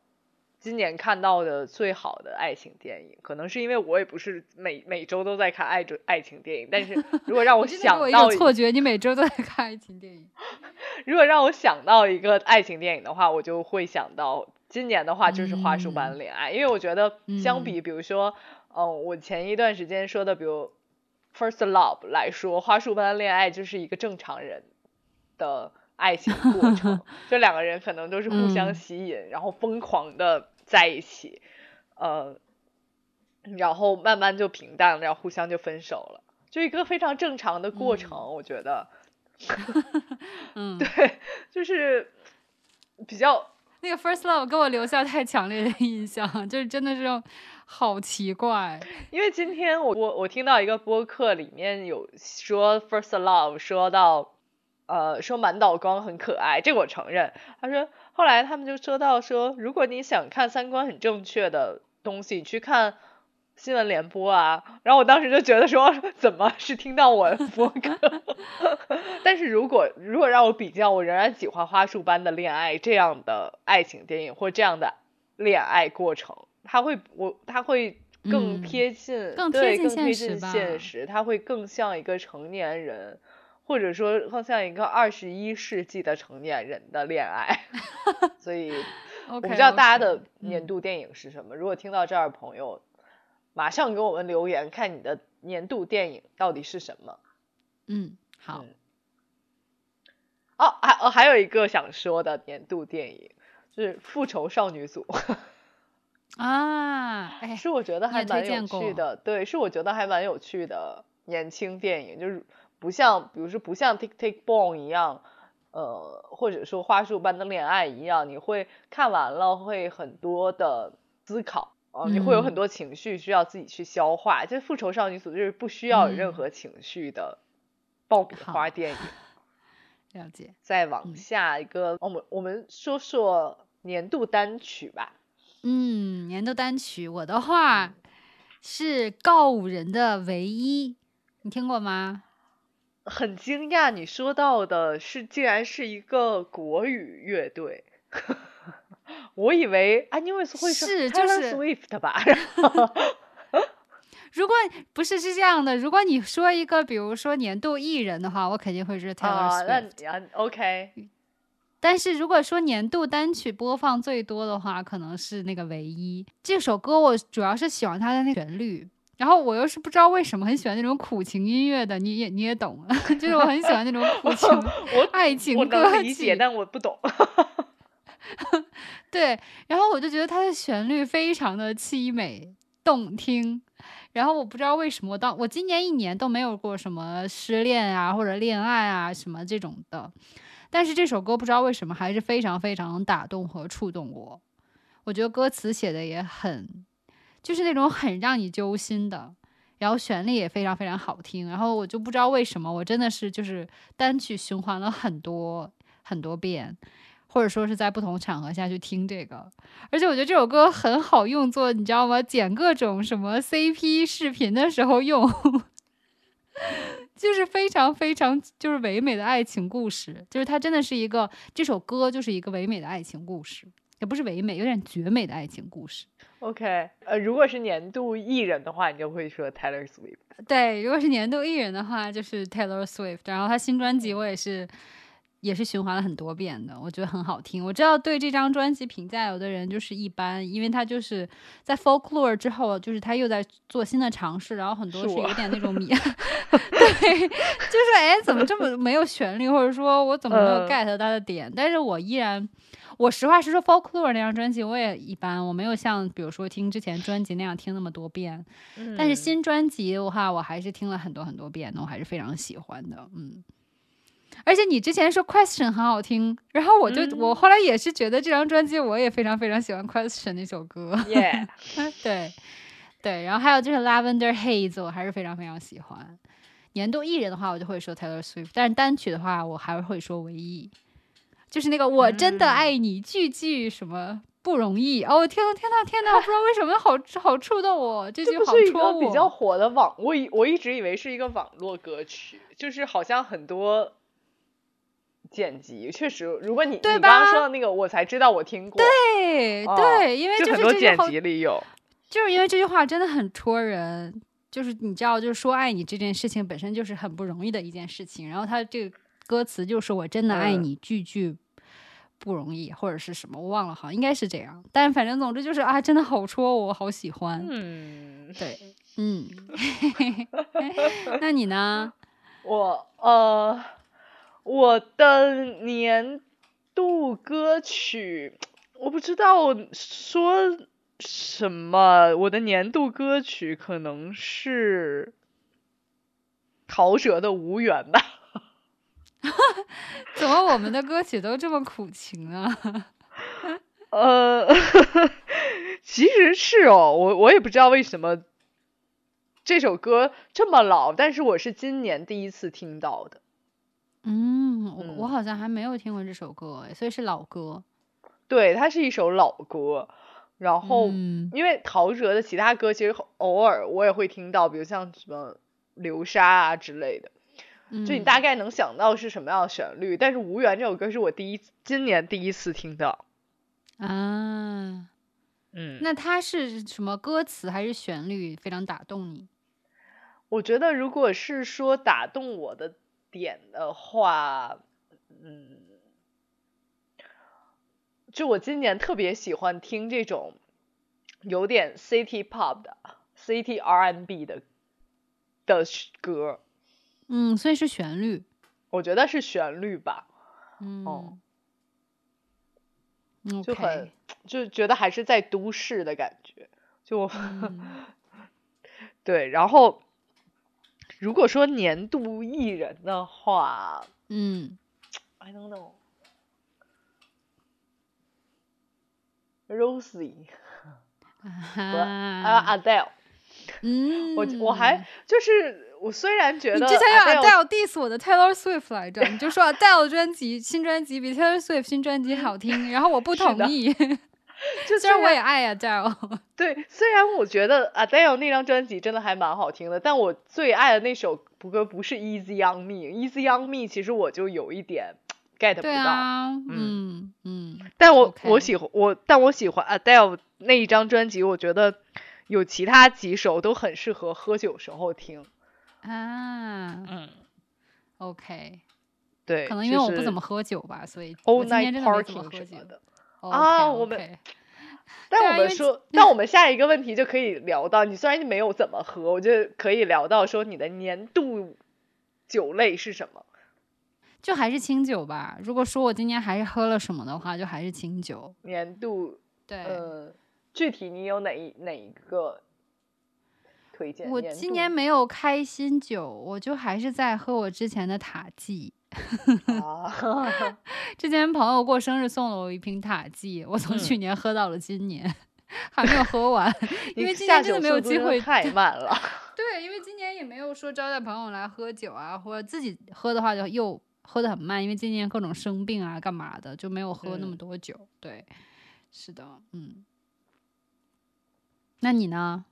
[0.61, 6.93] 今年看到的最好的爱情电影，可能是因为我也不是每每周都在看爱着爱情电影，但是
[7.25, 10.29] 如果让我想到，我错觉，你每周都在看爱情电影。
[11.07, 18.35] 如果让我想到一个爱情电影的话，我就会想到今年的话就是《花束般的恋爱》，因为我觉得相比，比如说，
[18.77, 20.71] 嗯，我前一段时间说的，比如
[21.35, 24.63] 《First Love》来说，《花束般的恋爱》就是一个正常人
[25.39, 25.71] 的。
[25.97, 31.41] 爱情过程， 这两个人可能都是互相吸引，然后疯狂的在一起，
[31.95, 32.39] 呃，
[33.57, 38.87] 然后慢慢就平淡了，然后互相就分手了，就一个非常正常的过程，我觉得。
[40.55, 41.19] 嗯，对，
[41.51, 42.13] 就是
[43.05, 43.45] 比较
[43.81, 47.21] 那个 first love 给我留下太强烈的印象， 就是真的是
[47.65, 48.79] 好奇怪。
[49.09, 54.31] 因为今天我我我听到一个播客里面有说 first love，说到。
[54.87, 57.31] 呃，说满岛光很可爱，这我承认。
[57.61, 62.95] 他说，后来他们就说到说，如果你想看三观很正确的东西，你去看
[63.55, 64.63] 新闻联播啊。
[64.83, 68.21] 然后我当时就觉得说， 怎么是听到我的播客？
[69.23, 74.93] 但是如果如果让我比较，我仍然喜欢《花束般的恋爱》这样的爱情电影或这样的
[75.37, 77.97] 恋爱过程，它会我它会
[78.29, 83.19] 更贴近，更贴近现实，现实，它会更像一个成年人。
[83.71, 87.57] 或者说更像一个二十一世纪的成年人的恋爱，
[88.37, 88.73] 所以
[89.29, 91.55] 我不知道大家的年度电影是什么。
[91.55, 92.81] 如果听到这儿，朋友
[93.53, 97.17] 马上给我们留言，看你的年度电影到底是什么。
[97.87, 98.65] 嗯，好。
[100.57, 103.31] 哦，还哦还有一个想说的年度电影
[103.73, 105.05] 是《复仇少女组》
[106.35, 112.45] 啊，是我觉得还蛮有趣的，对，是我觉得还蛮有趣的年轻电影，就是。
[112.81, 115.21] 不像，比如说不像《Tick Tick Boom》一样，
[115.69, 120.91] 呃，或者说《花束般的恋爱》一样，你会看完了会很多的
[121.23, 124.47] 思考啊，你会有很多情绪需要自己去消化。
[124.47, 127.37] 就《复仇少女组》就是不需要有任何情绪的
[128.07, 128.97] 爆米花电影。
[130.19, 130.55] 了解。
[130.63, 135.13] 再往下一个，我们我们说说年度单曲吧。
[135.61, 137.93] 嗯，年度单曲，我的话
[138.59, 140.95] 是告五人的唯一，
[141.43, 142.23] 你听过吗？
[143.05, 147.83] 很惊讶，你说到的是竟然是一个国语乐队，
[149.35, 152.21] 我以为 Anyways 会是就是 Swift 吧。
[154.33, 154.55] 如果
[154.93, 160.07] 不是是这样的，如果你说一个，比如说年度艺人的话，我肯定会是 Taylor Swift。
[160.07, 160.91] 啊，OK。
[161.81, 166.25] 但是如果说年度单曲播放最多的话，可能是那个唯一。
[166.43, 168.87] 这首歌我主要是喜欢它的那旋律。
[169.21, 172.83] 然后我又是不知道为什么很喜欢那种苦情音乐的，你也你也懂，
[173.21, 174.49] 就是我很喜欢那种苦情
[175.13, 175.85] 爱情歌曲。
[175.85, 176.97] 我能理解，但我不懂。
[179.11, 183.61] 对，然后我就觉得它的旋律非常的凄美动听。
[184.13, 190.11] 然后我不知道为什么，当我今年一年都没有过什么失恋啊或者恋爱啊什么这种的，
[190.71, 194.41] 但是这首歌不知道为什么还是非常非常打动和触动我。
[195.03, 196.85] 我觉得歌词写的也很。
[197.43, 199.33] 就是那种很让你揪心的，
[199.79, 205.71] 然后旋律也非常非常好听，然后我就不知道为什么，我真的是就是单曲循环了很多
[206.03, 206.77] 很多遍，
[207.27, 209.51] 或者说是在不同场合下去听这个，
[209.89, 212.21] 而且我觉得这首歌很好用作你知道吗？
[212.21, 215.27] 剪各种什么 CP 视频的时候用，
[217.15, 223.67] 就是非常非常就是唯美的爱情故事，就是它真的是一个这首歌就是一个唯美的爱情故事，
[223.99, 226.05] 也不是唯美，有点绝美的爱情故事。
[226.41, 230.17] OK，呃，如果是年度艺人的话，你就会说 Taylor Swift。
[230.47, 233.19] 对，如果是年度艺人的话，就是 Taylor Swift。
[233.25, 234.67] 然后他新专辑我也是，
[235.41, 237.63] 也是循环了很多遍的，我觉得很好听。
[237.63, 241.27] 我知道对这张专辑评价有的人就是一般，因为他就是
[241.63, 245.87] 在 Folklore 之后，就是他又在做新的尝试，然后很多是有点那种迷
[246.51, 251.51] 对，就是哎，怎么这么没有旋律，或者说我怎么没有 get 他的点？
[251.55, 252.47] 但是我依然。
[252.97, 258.45] 我实话实说，《Folklore》那张专辑我也一般，我没有像比如说听之前专辑那样听那么多遍。
[258.95, 262.97] 但是新专辑的话，我还是听了很多很多遍的，我还是非常喜欢的。
[263.15, 263.43] 嗯，
[264.45, 270.97] 而且你之前说《Question》很好听，然后我就我后来也是觉得这张专辑我也非常非常喜欢《Question》那首歌。
[271.07, 271.47] 耶，
[272.03, 272.31] 对
[273.01, 276.17] 对，然后还有就是《Lavender Haze》，我还是非常非常喜欢。
[276.73, 280.69] 年度艺人的话，我就会说 Taylor Swift，但是单曲的话，我还会说唯一。
[281.49, 285.27] 就是那个我真的爱你，句句什么不容易哦！
[285.27, 286.15] 天呐天呐天呐！
[286.15, 293.91] 不知道为什么好好触动我，这句好是一戳个比较火的网，我以我一直以为是一个网络歌曲，就是好像很多
[295.31, 298.79] 剪辑，确实，如果你你刚刚说的那个，我才知道我听过。
[298.79, 301.63] 对对，因为就很多剪辑里有，
[302.09, 311.35] 就是因为这句话真的很戳人，就是你知道，就是说爱你这件事情本身就是很不容易的一件事情，然后他这个歌词就是我真的爱你，句句。
[312.23, 314.63] 不容易，或者是什么，我忘了，好像应该是这样。
[314.71, 317.43] 但反正总之就是啊，真的好戳我，好喜欢。
[317.49, 318.59] 嗯，对，
[318.97, 319.27] 嗯。
[321.19, 321.91] 那你呢？
[322.45, 323.59] 我呃，
[324.43, 326.21] 我的年
[326.73, 328.37] 度歌曲，
[328.79, 330.57] 我不知道说
[330.99, 332.15] 什么。
[332.15, 335.13] 我的年度歌曲可能是
[336.67, 338.01] 陶喆的《无缘》吧。
[340.15, 342.57] 怎么我们的歌曲都这么苦情啊？
[343.91, 344.47] 呃，
[345.83, 348.23] 其实是哦，我我也不知道为什么
[349.43, 353.20] 这首歌这么老，但是我是今年第一次听到的。
[354.03, 357.63] 嗯，我我好像还没有听过这首歌，所以是老歌。
[358.27, 359.87] 对，它是一首老歌。
[360.37, 365.37] 然后，因为陶喆的其他歌其实偶尔我也会听到，比如像什么
[365.75, 367.11] 流沙啊之类的。
[367.85, 373.05] 就你大概能想到是什么样的旋律，但是《无缘》这首歌是我第一今年第一次听到。
[373.77, 374.89] 啊，
[375.53, 379.27] 嗯，那它是什么歌词还是旋律非常打动你？
[380.27, 382.73] 我觉得如果是说打动我的
[383.11, 384.57] 点的话，
[385.21, 385.61] 嗯，
[388.11, 390.33] 就我今年特别喜欢听这种
[391.21, 392.77] 有点 City Pop 的
[393.15, 394.41] City R&B 的
[395.45, 395.63] 的
[395.99, 396.39] 歌。
[397.07, 398.23] 嗯，所以是旋律，
[398.69, 400.07] 我觉得是旋律吧，
[400.61, 401.19] 嗯，
[403.43, 403.91] 就很
[404.25, 406.49] 就觉得还是在都市的感觉，
[406.85, 407.11] 就
[409.03, 409.27] 对。
[409.27, 409.83] 然后
[411.01, 414.55] 如果说年度艺人的话，嗯
[415.17, 415.49] ，I don't
[419.47, 420.27] know，Rosie
[421.55, 422.89] 啊，Adele，
[423.63, 425.67] 嗯，我我还就是。
[425.81, 433.75] 我虽然觉得你之前用 Adele diss 我的 Taylor Swift 来着，你就说 Adele 专辑新专辑比 Taylor Swift 新专辑好听，然后我不同意。
[434.67, 435.93] 就虽然我也爱 Adele，
[436.35, 444.95] 对，虽然我觉得 Adele 那张专辑真的还蛮好听的，但我最爱的那首歌不是 Easy on Me，Easy on Me 其实我就有一点
[445.39, 446.41] get 不到。
[446.49, 451.75] 嗯嗯，但我我喜欢我，但我喜欢 Adele 那一张专辑，我觉得
[452.27, 455.25] 有其他几首都很适合喝酒时候听。
[455.81, 457.09] 啊，嗯
[457.97, 458.59] ，OK，
[459.25, 462.79] 对，可能因为我不怎么喝酒吧，所以 all night party 什么的
[463.21, 464.17] 啊，我们，
[465.09, 471.55] 但我们说，那我们下一个问题就可以聊到，你虽然没有怎么喝，我觉得可以聊到说你的年度
[472.27, 473.23] 酒类是什么？
[474.21, 475.37] 就还是清酒吧。
[475.43, 478.33] 如果说我今年还是喝了什么的话，就还是清酒。
[478.43, 480.13] 年度，对，呃，
[480.53, 482.39] 具体你有哪一哪一个
[483.73, 484.09] 推荐？
[484.09, 488.71] 我今年没有开心酒，我就还是在喝我之前的塔季。
[490.97, 495.13] 之前朋友过生日送了我一瓶塔季，我从去年喝到了今年，
[495.71, 496.53] 还没有喝 完，
[496.95, 498.19] 因为今年真的没有机会。
[498.19, 498.95] 太慢了。
[499.35, 507.87] 对，因为今年也没有说招待朋友来喝酒啊，或者自己喝的话就又喝的很慢，因为今年各种生病啊，干嘛的就没有喝那么多酒。
[507.99, 508.25] 对，
[508.91, 509.85] 是的，嗯。
[511.79, 512.45] 那你呢？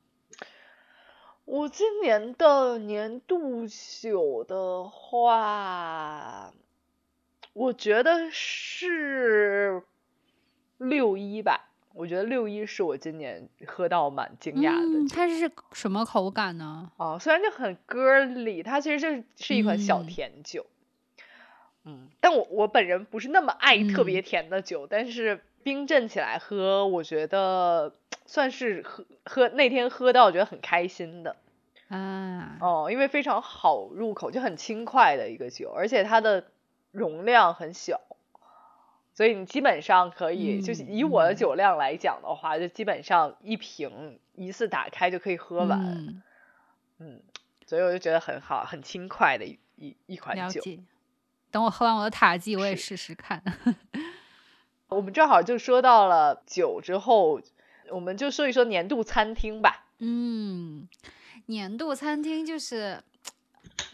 [1.50, 6.54] 我今年的年度酒的话，
[7.54, 9.82] 我觉得是
[10.78, 11.72] 六一吧。
[11.96, 15.10] 我觉得六一是我今年喝到蛮惊讶的。
[15.12, 16.92] 它是什么口感呢？
[16.98, 20.68] 哦，虽然就很 girly，它其实就是是一款小甜酒。
[21.84, 27.96] 嗯，但我我本人不是那么爱特别甜的酒，但是冰镇起来喝，我觉得。
[28.30, 31.36] 算是喝喝那天喝到我觉得很开心的
[31.88, 36.46] 啊哦，因为非常好入口，就很轻快的一个酒，而且它的
[36.92, 38.00] 容量很小，
[39.16, 46.22] 所以你基本上可以就是以我的酒量来讲的话，就基本上一瓶一次打开就可以喝完，
[47.00, 47.20] 嗯，
[47.66, 50.62] 所以我就觉得很好，很轻快的一一一款酒。
[51.50, 53.42] 等我喝完我的塔基，我也试试看。
[54.88, 57.42] 我们正好就说到了酒之后。
[57.92, 59.88] 我们就说一说年度餐厅吧。
[60.00, 60.88] 嗯，
[61.48, 63.04] 年度餐厅就是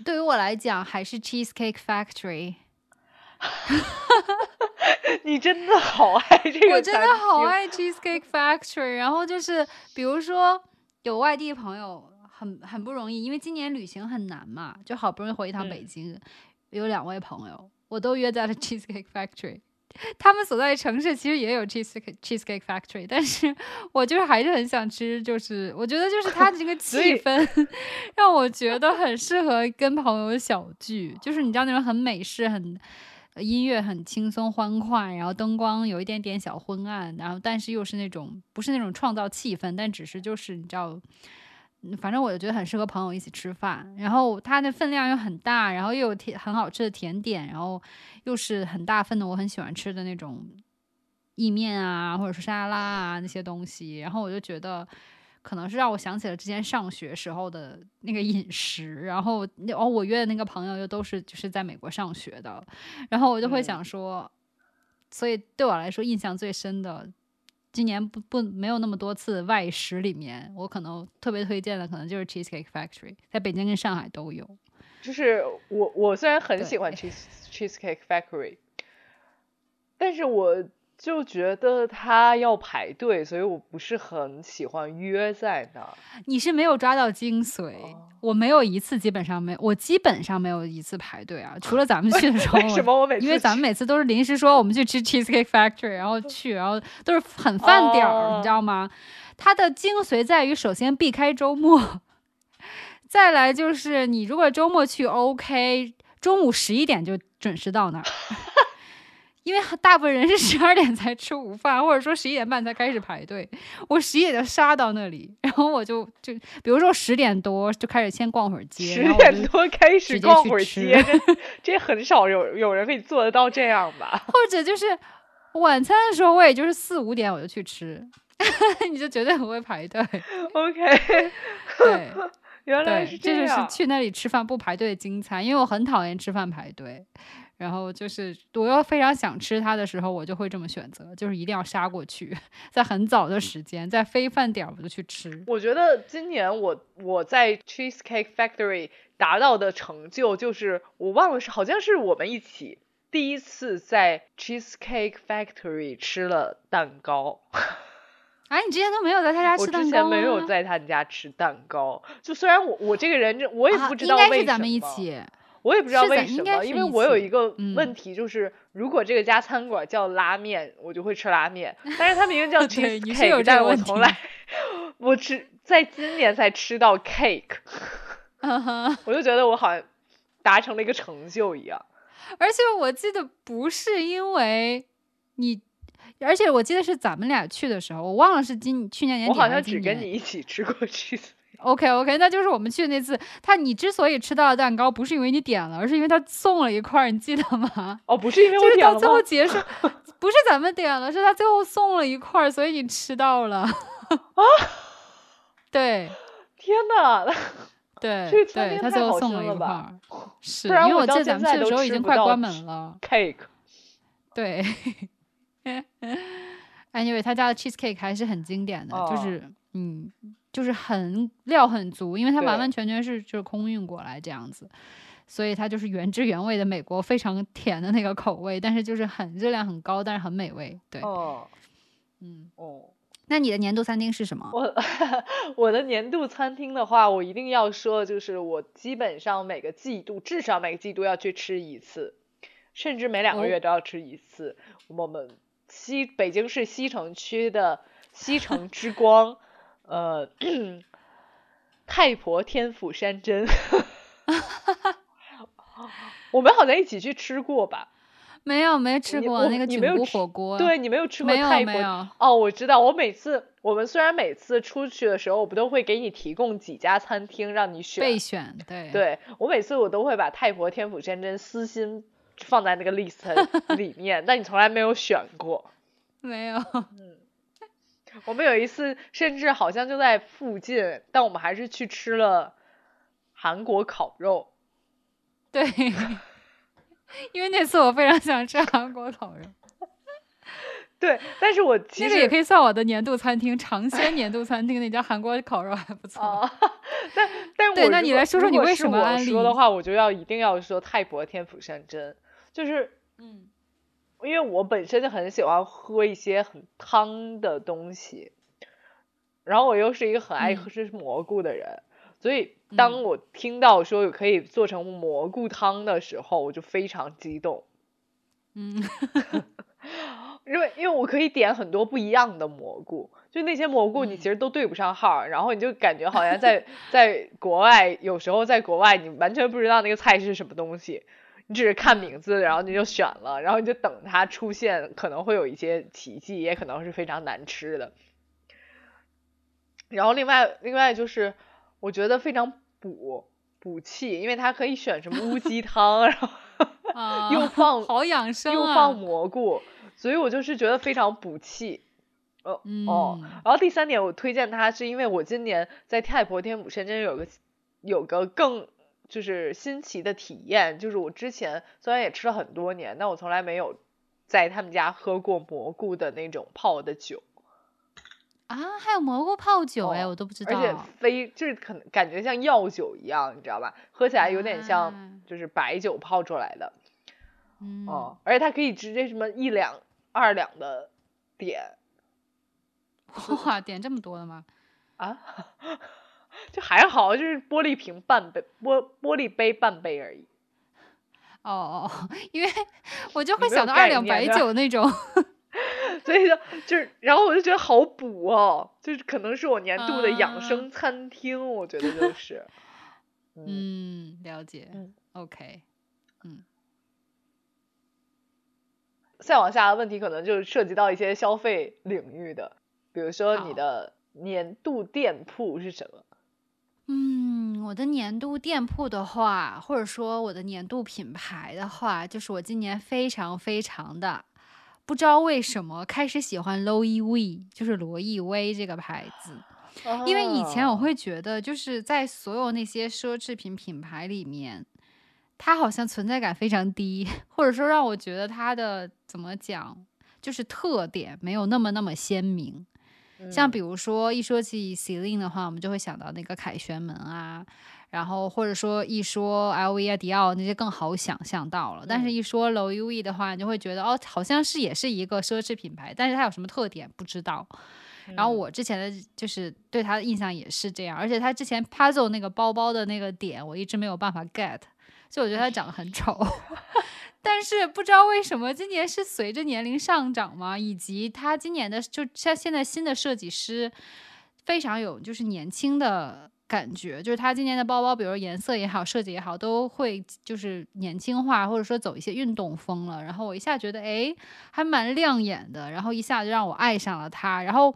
[0.03, 2.55] 对于我来讲还是 Cheesecake Factory。
[5.23, 8.97] 你真的好爱这个，我真的好爱 Cheesecake Factory。
[8.97, 10.61] 然后就是比如说
[11.03, 16.19] 有外地朋友，很很不容易，因为今年旅行很难嘛，就好不容易回一趟北京，
[16.69, 19.61] 有两位朋友，我都约在了 Cheesecake Factory。
[20.19, 23.55] 他们所在的城市其实也有 cheesecake cheesecake factory，但是
[23.93, 27.67] 我就是还是很想吃，就是我觉得就是它的这个 气氛
[28.15, 32.79] 让我觉得很适合跟朋友小聚，就是你知道那种很美式、很
[33.37, 40.99] 音乐很轻松欢快，然后灯光有一点点小昏暗，然后但是又是那种不是那种创造气氛，但只是就是你知道。
[41.99, 47.81] 反正我就觉得很适合朋友一起吃饭，然后它的分量又很大，然后又有甜很好吃的甜点，然后
[48.23, 50.45] 又是很大份的我很喜欢吃的那种
[51.35, 54.87] 意面啊，或者是沙拉啊那些东西，然后我就觉得
[55.41, 59.45] 可能是让我想起了之前上学时候的那个饮食，然后
[59.75, 62.65] 哦我约的那个朋友又都是就是在美国上学的，
[63.09, 64.31] 然后我就会想说，
[65.11, 67.09] 所以对我来说印象最深的。
[67.75, 74.49] 今年不不没有那么多次外食，里面我可能特别推荐的，可能就是 Cheesecake Factory，在北京跟上海都有。
[75.01, 78.55] 就是我我虽然很喜欢 Cheese Cheesecake Factory，
[79.97, 80.63] 但是我。
[80.97, 85.89] 就觉得他要排队，所以我不是很喜欢约在那儿。
[86.25, 87.73] 你是没有抓到精髓，
[88.21, 91.55] 我没有一次，基本上没，我基本上没有一次排队啊。
[91.61, 93.25] 除了咱们去的时候，为什么我每次？
[93.25, 98.89] 因为咱们每次都是临时说我们去吃 Cheesecake Factory，然后去，然后都是很饭点儿，你知道吗？
[99.37, 102.01] 它的精髓在于，首先避开周末，
[103.09, 108.05] 再来就是你如果周末去 OK，中午十一点就准时到那儿。
[109.45, 113.47] 因为大部分人是十二点才吃午饭，或者说十一点半才开始排队。
[113.87, 120.99] 我十一点就杀到那里，然后我就就比如说十点多就开始先逛会儿街，十点多开始逛会儿街，
[121.61, 124.19] 这很少有有人可以做得到这样吧？
[124.25, 124.87] 或者就是
[125.53, 128.03] 晚餐的时候，我也就是四五点我就去吃，
[128.91, 130.01] 你就绝对不会排队。
[130.53, 131.31] OK，
[131.77, 132.11] 对，
[132.63, 133.47] 原来是这样。
[133.47, 137.05] 这就是去那里吃饭不排队的精彩，因为我很讨厌吃饭排队。
[137.57, 142.35] 然后就是我又非常想吃它的时候，我就会这么选择，就是一定要杀过去，
[142.69, 145.43] 在很早的时间，在非饭点我就去吃。
[145.47, 152.77] 我觉得今年我我在 Cheesecake Factory 达到的成就，就是我忘了是好像是我们一起
[153.09, 157.39] 第一次在 Cheesecake Factory 吃了蛋糕。
[158.49, 164.35] 哎，你之前都没有在他家吃蛋糕我之前没有在他家吃蛋糕，就虽然我我这个人，我也不知道为什么。
[164.35, 165.19] 应该是咱们一起。
[165.65, 171.75] 我也不知道为什么，因为我有一个问题，就是如果这个家餐馆叫拉面，我就会吃拉面。
[171.97, 174.15] 但是它明明叫 cheesecake，但是我从来
[174.99, 177.57] 我吃在今年才吃到 cake，
[179.05, 179.83] 我就觉得我好像
[180.43, 181.83] 达成了一个成就一样。
[182.37, 184.85] 而且我记得不是因为
[185.37, 185.59] 你，
[186.19, 189.35] 而且我记得是咱们俩去的时候，我忘了是今去年年底。
[189.35, 191.29] 我好像只跟你一起吃过 cheese。
[191.59, 193.19] OK OK，那就是我们去的那次。
[193.41, 197.99] 他你之所以吃到了蛋糕，不是因为你点了，而是因为他送了一块，你记得吗？
[198.05, 199.57] 哦，不是因为我点了最后结束，
[200.19, 203.59] 不是咱们点了，是他最后送了一块，所以你吃到了。
[203.59, 203.71] 啊？
[205.71, 206.09] 对。
[206.57, 207.25] 天哪！
[208.01, 209.85] 对对，他最后送了一块。
[210.41, 212.97] 是，因为我记得咱们去的时候已经快关门了。
[213.01, 213.37] Cake。
[214.33, 214.63] 对。
[216.91, 220.11] Anyway，他家的 cheese cake 还是很经典的，就是嗯。
[220.55, 224.69] 就是很料很足，因为它完完全全是就是空运过来这样子，
[225.27, 230.79] 所以它就是原汁原味的美国非常甜的那个口味，但是就是很热量很高，但是很美味。
[230.89, 231.45] 对，哦
[232.21, 232.85] 嗯哦，
[233.27, 234.49] 那你的年度餐厅是什么？
[234.53, 234.73] 我
[235.57, 242.15] 我的年度餐厅的话，我一定要说，就是我基本上每个季度至少每个季度要去吃一次，
[242.73, 244.55] 甚至每两个月都要吃一次。
[244.87, 245.27] 我们
[245.67, 247.81] 西北京市西城区的
[248.13, 249.35] 西城之光。
[249.87, 250.29] 呃，
[251.85, 253.45] 太婆天府山珍，
[256.31, 257.89] 我们好像一起去吃过吧？
[258.43, 260.57] 没有，没吃过那个菌菇火锅。
[260.57, 262.07] 对你没有吃过太婆？
[262.19, 262.79] 哦，我知道。
[262.79, 268.55] 我每次我们虽然每次出去的时候，我不都会给你提供几家餐厅让你选备选？
[268.67, 272.03] 对，对我每次我都会把太婆天府山珍私心
[272.37, 273.23] 放在那个 list
[273.75, 275.65] 里面，但你从来没有选过。
[276.21, 276.57] 没有。
[276.73, 277.15] 嗯。
[278.23, 282.53] 我们有一次，甚至好像就在附近，但我们还是去吃了
[283.33, 284.47] 韩国烤肉。
[285.51, 285.63] 对，
[287.31, 289.43] 因为那次我非常想吃韩国烤肉。
[290.99, 296.49] 对，但是我其实也可以算我的年度餐厅，尝鲜年度餐厅那家韩国烤肉还不 错。
[297.13, 299.25] 但但对，那你来说说你为什么安利？
[299.29, 302.15] 说的话，我就要一定要说泰国天府山珍，
[302.53, 303.49] 就是嗯。
[304.23, 308.31] 因为我本身就很喜欢喝一些很汤的东西，
[309.43, 311.83] 然后我又是一个很爱吃蘑菇的人，
[312.19, 317.63] 所以当我听到说有可以做成蘑菇汤的时候，我就非常激动。
[318.53, 318.81] 嗯，
[320.47, 331.03] 因为因为我可以点很多不一样的蘑菇，就那些蘑菇你其实都对不上号，然后你就感觉好像在 在国外，有时候在国外你完全不知道那个菜是什么东西。
[331.47, 337.93] 你只是看名字，然后你就选了，然后你就等它出现，可能会有一些奇迹，也可能是非常难吃的。
[339.89, 341.35] 然后另外另外就是，
[341.79, 343.27] 我觉得非常补
[343.59, 346.27] 补气，因为它可以选什么乌鸡汤，然后
[347.31, 349.61] 又放好养生，又放蘑菇，
[349.95, 351.83] 所以我就是觉得非常补气。
[352.41, 357.27] 呃哦，然后第三点我推荐它，是因为我今年在太婆天府深圳有个
[357.81, 358.67] 有个更。
[359.07, 363.79] 就是新奇的体验，就是我之前虽然也吃了很多年，但我从来没有
[364.27, 367.21] 在他们家喝过蘑菇的那种泡的酒
[368.47, 373.73] 啊，还有蘑菇泡酒哎，我都不知道，而且非就是可能感觉像药酒一样，你知道吧？
[373.91, 376.73] 喝起来有点像就是白酒泡出来的，
[377.59, 377.87] 嗯，
[378.23, 379.81] 而且它可以直接什么一两
[380.11, 380.89] 二两的
[381.37, 381.75] 点，
[383.45, 384.45] 哇，点这么多的吗？
[384.97, 385.17] 啊？
[386.51, 390.25] 就还好，就是玻璃瓶半杯，玻玻璃杯半杯而已。
[391.43, 392.49] 哦哦，因为
[393.13, 394.89] 我就会想到二两白酒那种，
[396.03, 402.45] 所以就就是，然后我就觉得好补哦，就是可能是我年度的养生餐厅，我觉得就是。
[403.35, 404.69] 嗯，了解。
[405.11, 405.61] OK，
[406.23, 406.43] 嗯。
[409.19, 412.55] 再往下的问题可能就涉及到一些消费领域的，
[412.93, 416.04] 比如说你的年度店铺是什么？
[416.87, 424.23] 嗯，我的年度店铺的话，或者说我的年度品牌的话，就是我今年非常非常的
[424.85, 429.37] 不知道为什么开始喜欢 Loewe，就是罗意威这个牌子。
[430.05, 434.65] 因为以前我会觉得，就是在所有那些奢侈品品牌里面，
[435.37, 439.75] 它好像存在感非常低，或者说让我觉得它的怎么讲，
[440.21, 442.65] 就是特点没有那么那么鲜明。
[443.31, 447.45] 像比如说，一说起 Celine 的话，我们就会想到那个凯旋门啊，
[447.89, 451.85] 然后或者说一说 LV 啊、迪奥那些更好想象到了。
[451.87, 457.47] 但是，一说 Loewe 的话，你就会觉得哦，好像是也是一个奢侈品牌，但是它有什么特点不知道。
[458.15, 464.59] 然后我之前的就是对它的印象也是这样，而且它之前 Puzzle 那个包包的那个点，我一直没有办法 get，
[465.09, 466.17] 就我觉得他长得很丑。
[467.21, 470.57] 但是不知道为什么今年是随着年龄上涨吗？
[470.57, 473.71] 以及他今年的就像现在新的设计师
[474.43, 483.03] 非常有就是年轻的感觉，就是他今年的包包，比如颜色也好，设计也好，都会就是年轻化，或者说走一些运动风了。
[483.03, 484.15] 然后我一下觉得哎，
[484.51, 487.41] 还蛮亮眼的，然后一下就让我爱上了他。
[487.41, 487.73] 然后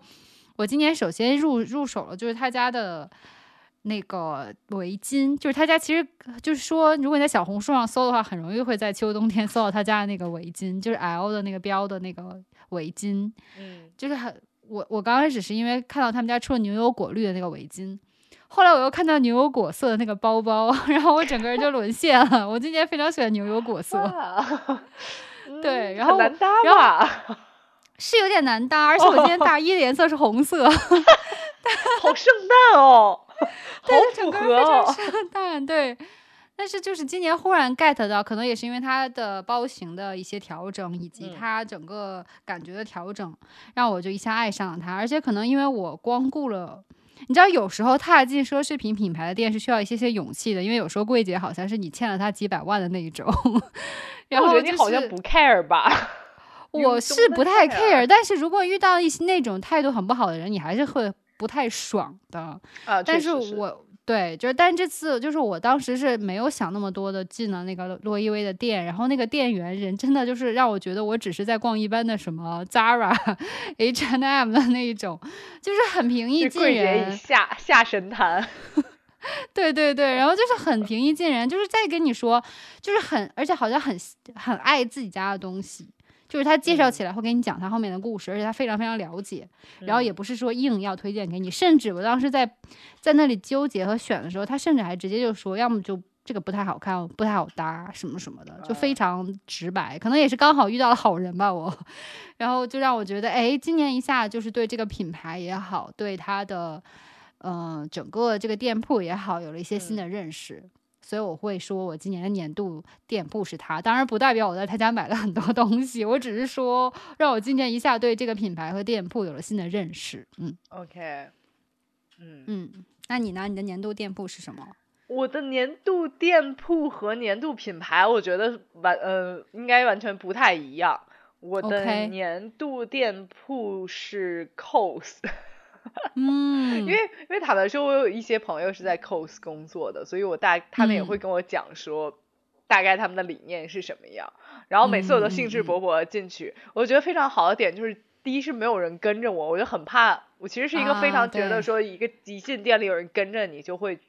[0.58, 3.10] 我今年首先入入手了就是他家的。
[3.84, 6.06] 那个围巾，就是他家，其实
[6.42, 13.32] 就是说，如果你在小红书上搜的话，很容易会在秋冬天 搜到他家的那个围巾，就是 L 的那个标的那个围巾。
[13.58, 14.36] 嗯，就是很
[14.68, 17.98] 我我刚开始是因为看到他们家出了牛油果绿的那个围巾，
[18.50, 22.48] 后来我又看到牛油果色的那个包包， 然后我整个人就沦陷了。
[22.48, 23.98] 我今年非常喜欢牛油果色，
[25.64, 27.26] 对，然后难搭吧？
[27.98, 32.34] 是有点难搭，而且我今天大衣的颜色是红色，好圣
[32.74, 33.22] 诞哦。
[33.86, 35.98] 对，整个非常圣诞，对。
[36.56, 43.34] 但是就是今年忽然 get 到，可能也是因为它的包型的一些调整，以及它整个感觉的调整，
[43.76, 44.94] 让我就一下爱上了它。
[44.94, 46.84] 而且可能因为我光顾了，
[47.30, 53.26] 你知道，有时候踏进奢侈品品牌的店是需要一些些勇气的，因为有时候柜姐好像是你欠了他几百万的那一种。
[54.28, 56.10] 然后你好像不 care 吧？
[56.72, 61.10] 我是不太 care，但是如果遇到一些那种态度很不好的人，你还是会。
[61.40, 73.16] 不太爽的啊，但是我对，就是，但这次就是我当时是没有想那么多的进了那个洛伊威的店，然后那个店员人真的就是让我觉得我只是在逛一般的什么 Zara、
[73.78, 75.18] H&M 的那一种，
[75.62, 78.46] 就是很平易近人，下下神坛，
[79.54, 82.44] 对对对，然后就是 很平易近人，就是再跟你说，
[82.82, 83.96] 就是很，而且好像很
[84.36, 85.88] 很爱自己家的东西。
[86.30, 89.50] 就是他介绍起来会给你讲他后面的故事，而且他非常非常了解，
[89.80, 92.50] 然后也不是说硬要推荐给你，甚至我当时在
[93.02, 99.98] 在那里纠结和选的时候，他甚至还直接就说，要么就这个不太好看，不太好搭，什么什么的，就非常直白。
[99.98, 101.76] 可能也是刚好遇到了好人吧，我，
[102.38, 106.80] 然后就让我觉得，哎，今年一下就是对这个品牌也好，对他的
[107.40, 110.64] 嗯整个这个店铺也好，有了一些新的认识。
[111.02, 113.82] 所以我会说我今年的年度店铺是它。
[113.82, 120.28] 当然不代表我在他家买了很多东西，我只是说让我今年一下对这个品牌和店铺有了新的认识。
[120.38, 121.28] 嗯，OK，
[122.20, 123.48] 嗯嗯，那你呢？
[123.48, 124.68] 你的年度店铺是什么？
[125.08, 131.00] 我的年度店铺和年度品牌，我觉得完呃应该完全不太一样。
[131.40, 135.18] 我的年度店铺是 COS，
[136.16, 142.20] 嗯，因为因为坦白说，我有一些朋友是在 COS 工作的，所以我大他们也会跟我讲说，
[142.68, 144.32] 大概他们的理念是什么样。
[144.68, 150.24] 然后每次我都兴致勃勃进去，我觉得非常好的点就是，第一是没有人跟着我，我就很怕。
[150.38, 154.00] 我其实是一个非常觉得说，一个一进店里有人跟着你就会。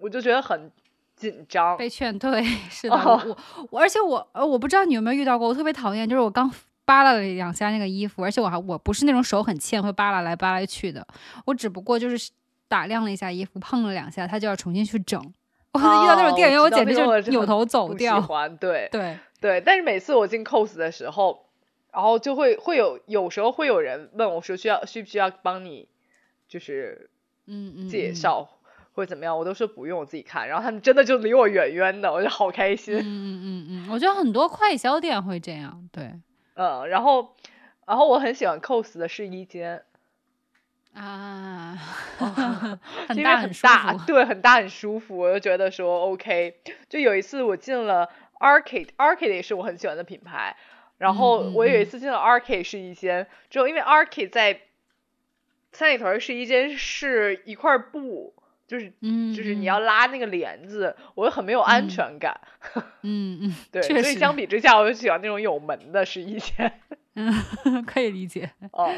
[0.00, 0.70] 我就觉得很
[1.16, 2.40] 紧张，被劝退
[2.70, 2.94] 是的。
[2.94, 3.36] 我
[3.70, 6.48] 我而且我呃我不知道你有没有遇到过，我特别讨厌，就是我刚
[6.88, 11.06] 扒拉了两下那个衣服，而且我还我不是那种手很欠会扒拉来扒拉去的，
[11.44, 12.30] 我只不过就是
[12.66, 15.20] 打量了一下衣服，碰了两下，他就要重新去整。
[15.72, 18.18] 我遇到那种店员，我简直就扭头走掉。
[18.18, 21.44] 喜欢对对对，但是每次我进 cos 的时候，
[21.92, 25.86] 然后就会会有有时候会有人问我说需要需不需要帮你，
[26.48, 27.10] 就是
[27.46, 28.48] 嗯嗯介绍。
[28.94, 30.48] 或者怎么样，我都说不用，我自己看。
[30.48, 32.96] 然后他们真的就离我远远的，我就好开心。
[32.96, 36.12] 嗯嗯嗯嗯，我觉得很多快销店会这样，对。
[36.58, 37.36] 嗯，然后，
[37.86, 39.84] 然后我很喜欢 cos 的试衣间。
[40.92, 41.78] 啊，
[43.06, 46.56] 很大很大，对，很大很舒服，我就觉得说 OK。
[46.88, 50.56] 就有一次我进了 Arcade，Arcade 也是我很喜欢的品牌。
[50.96, 54.62] 然后我有一次进了 Arcade 试衣间，之后因为 Arcade 在
[55.70, 58.34] 三里屯试衣间是一块布。
[58.68, 62.38] 就是，嗯，就是你要拉那个帘子，我又很没有安全感。
[63.00, 66.80] 嗯 嗯，对，所以相比之下，我就喜欢那种有门的试衣间。
[67.16, 67.32] 嗯，
[67.86, 68.52] 可以理解。
[68.72, 68.92] 哦，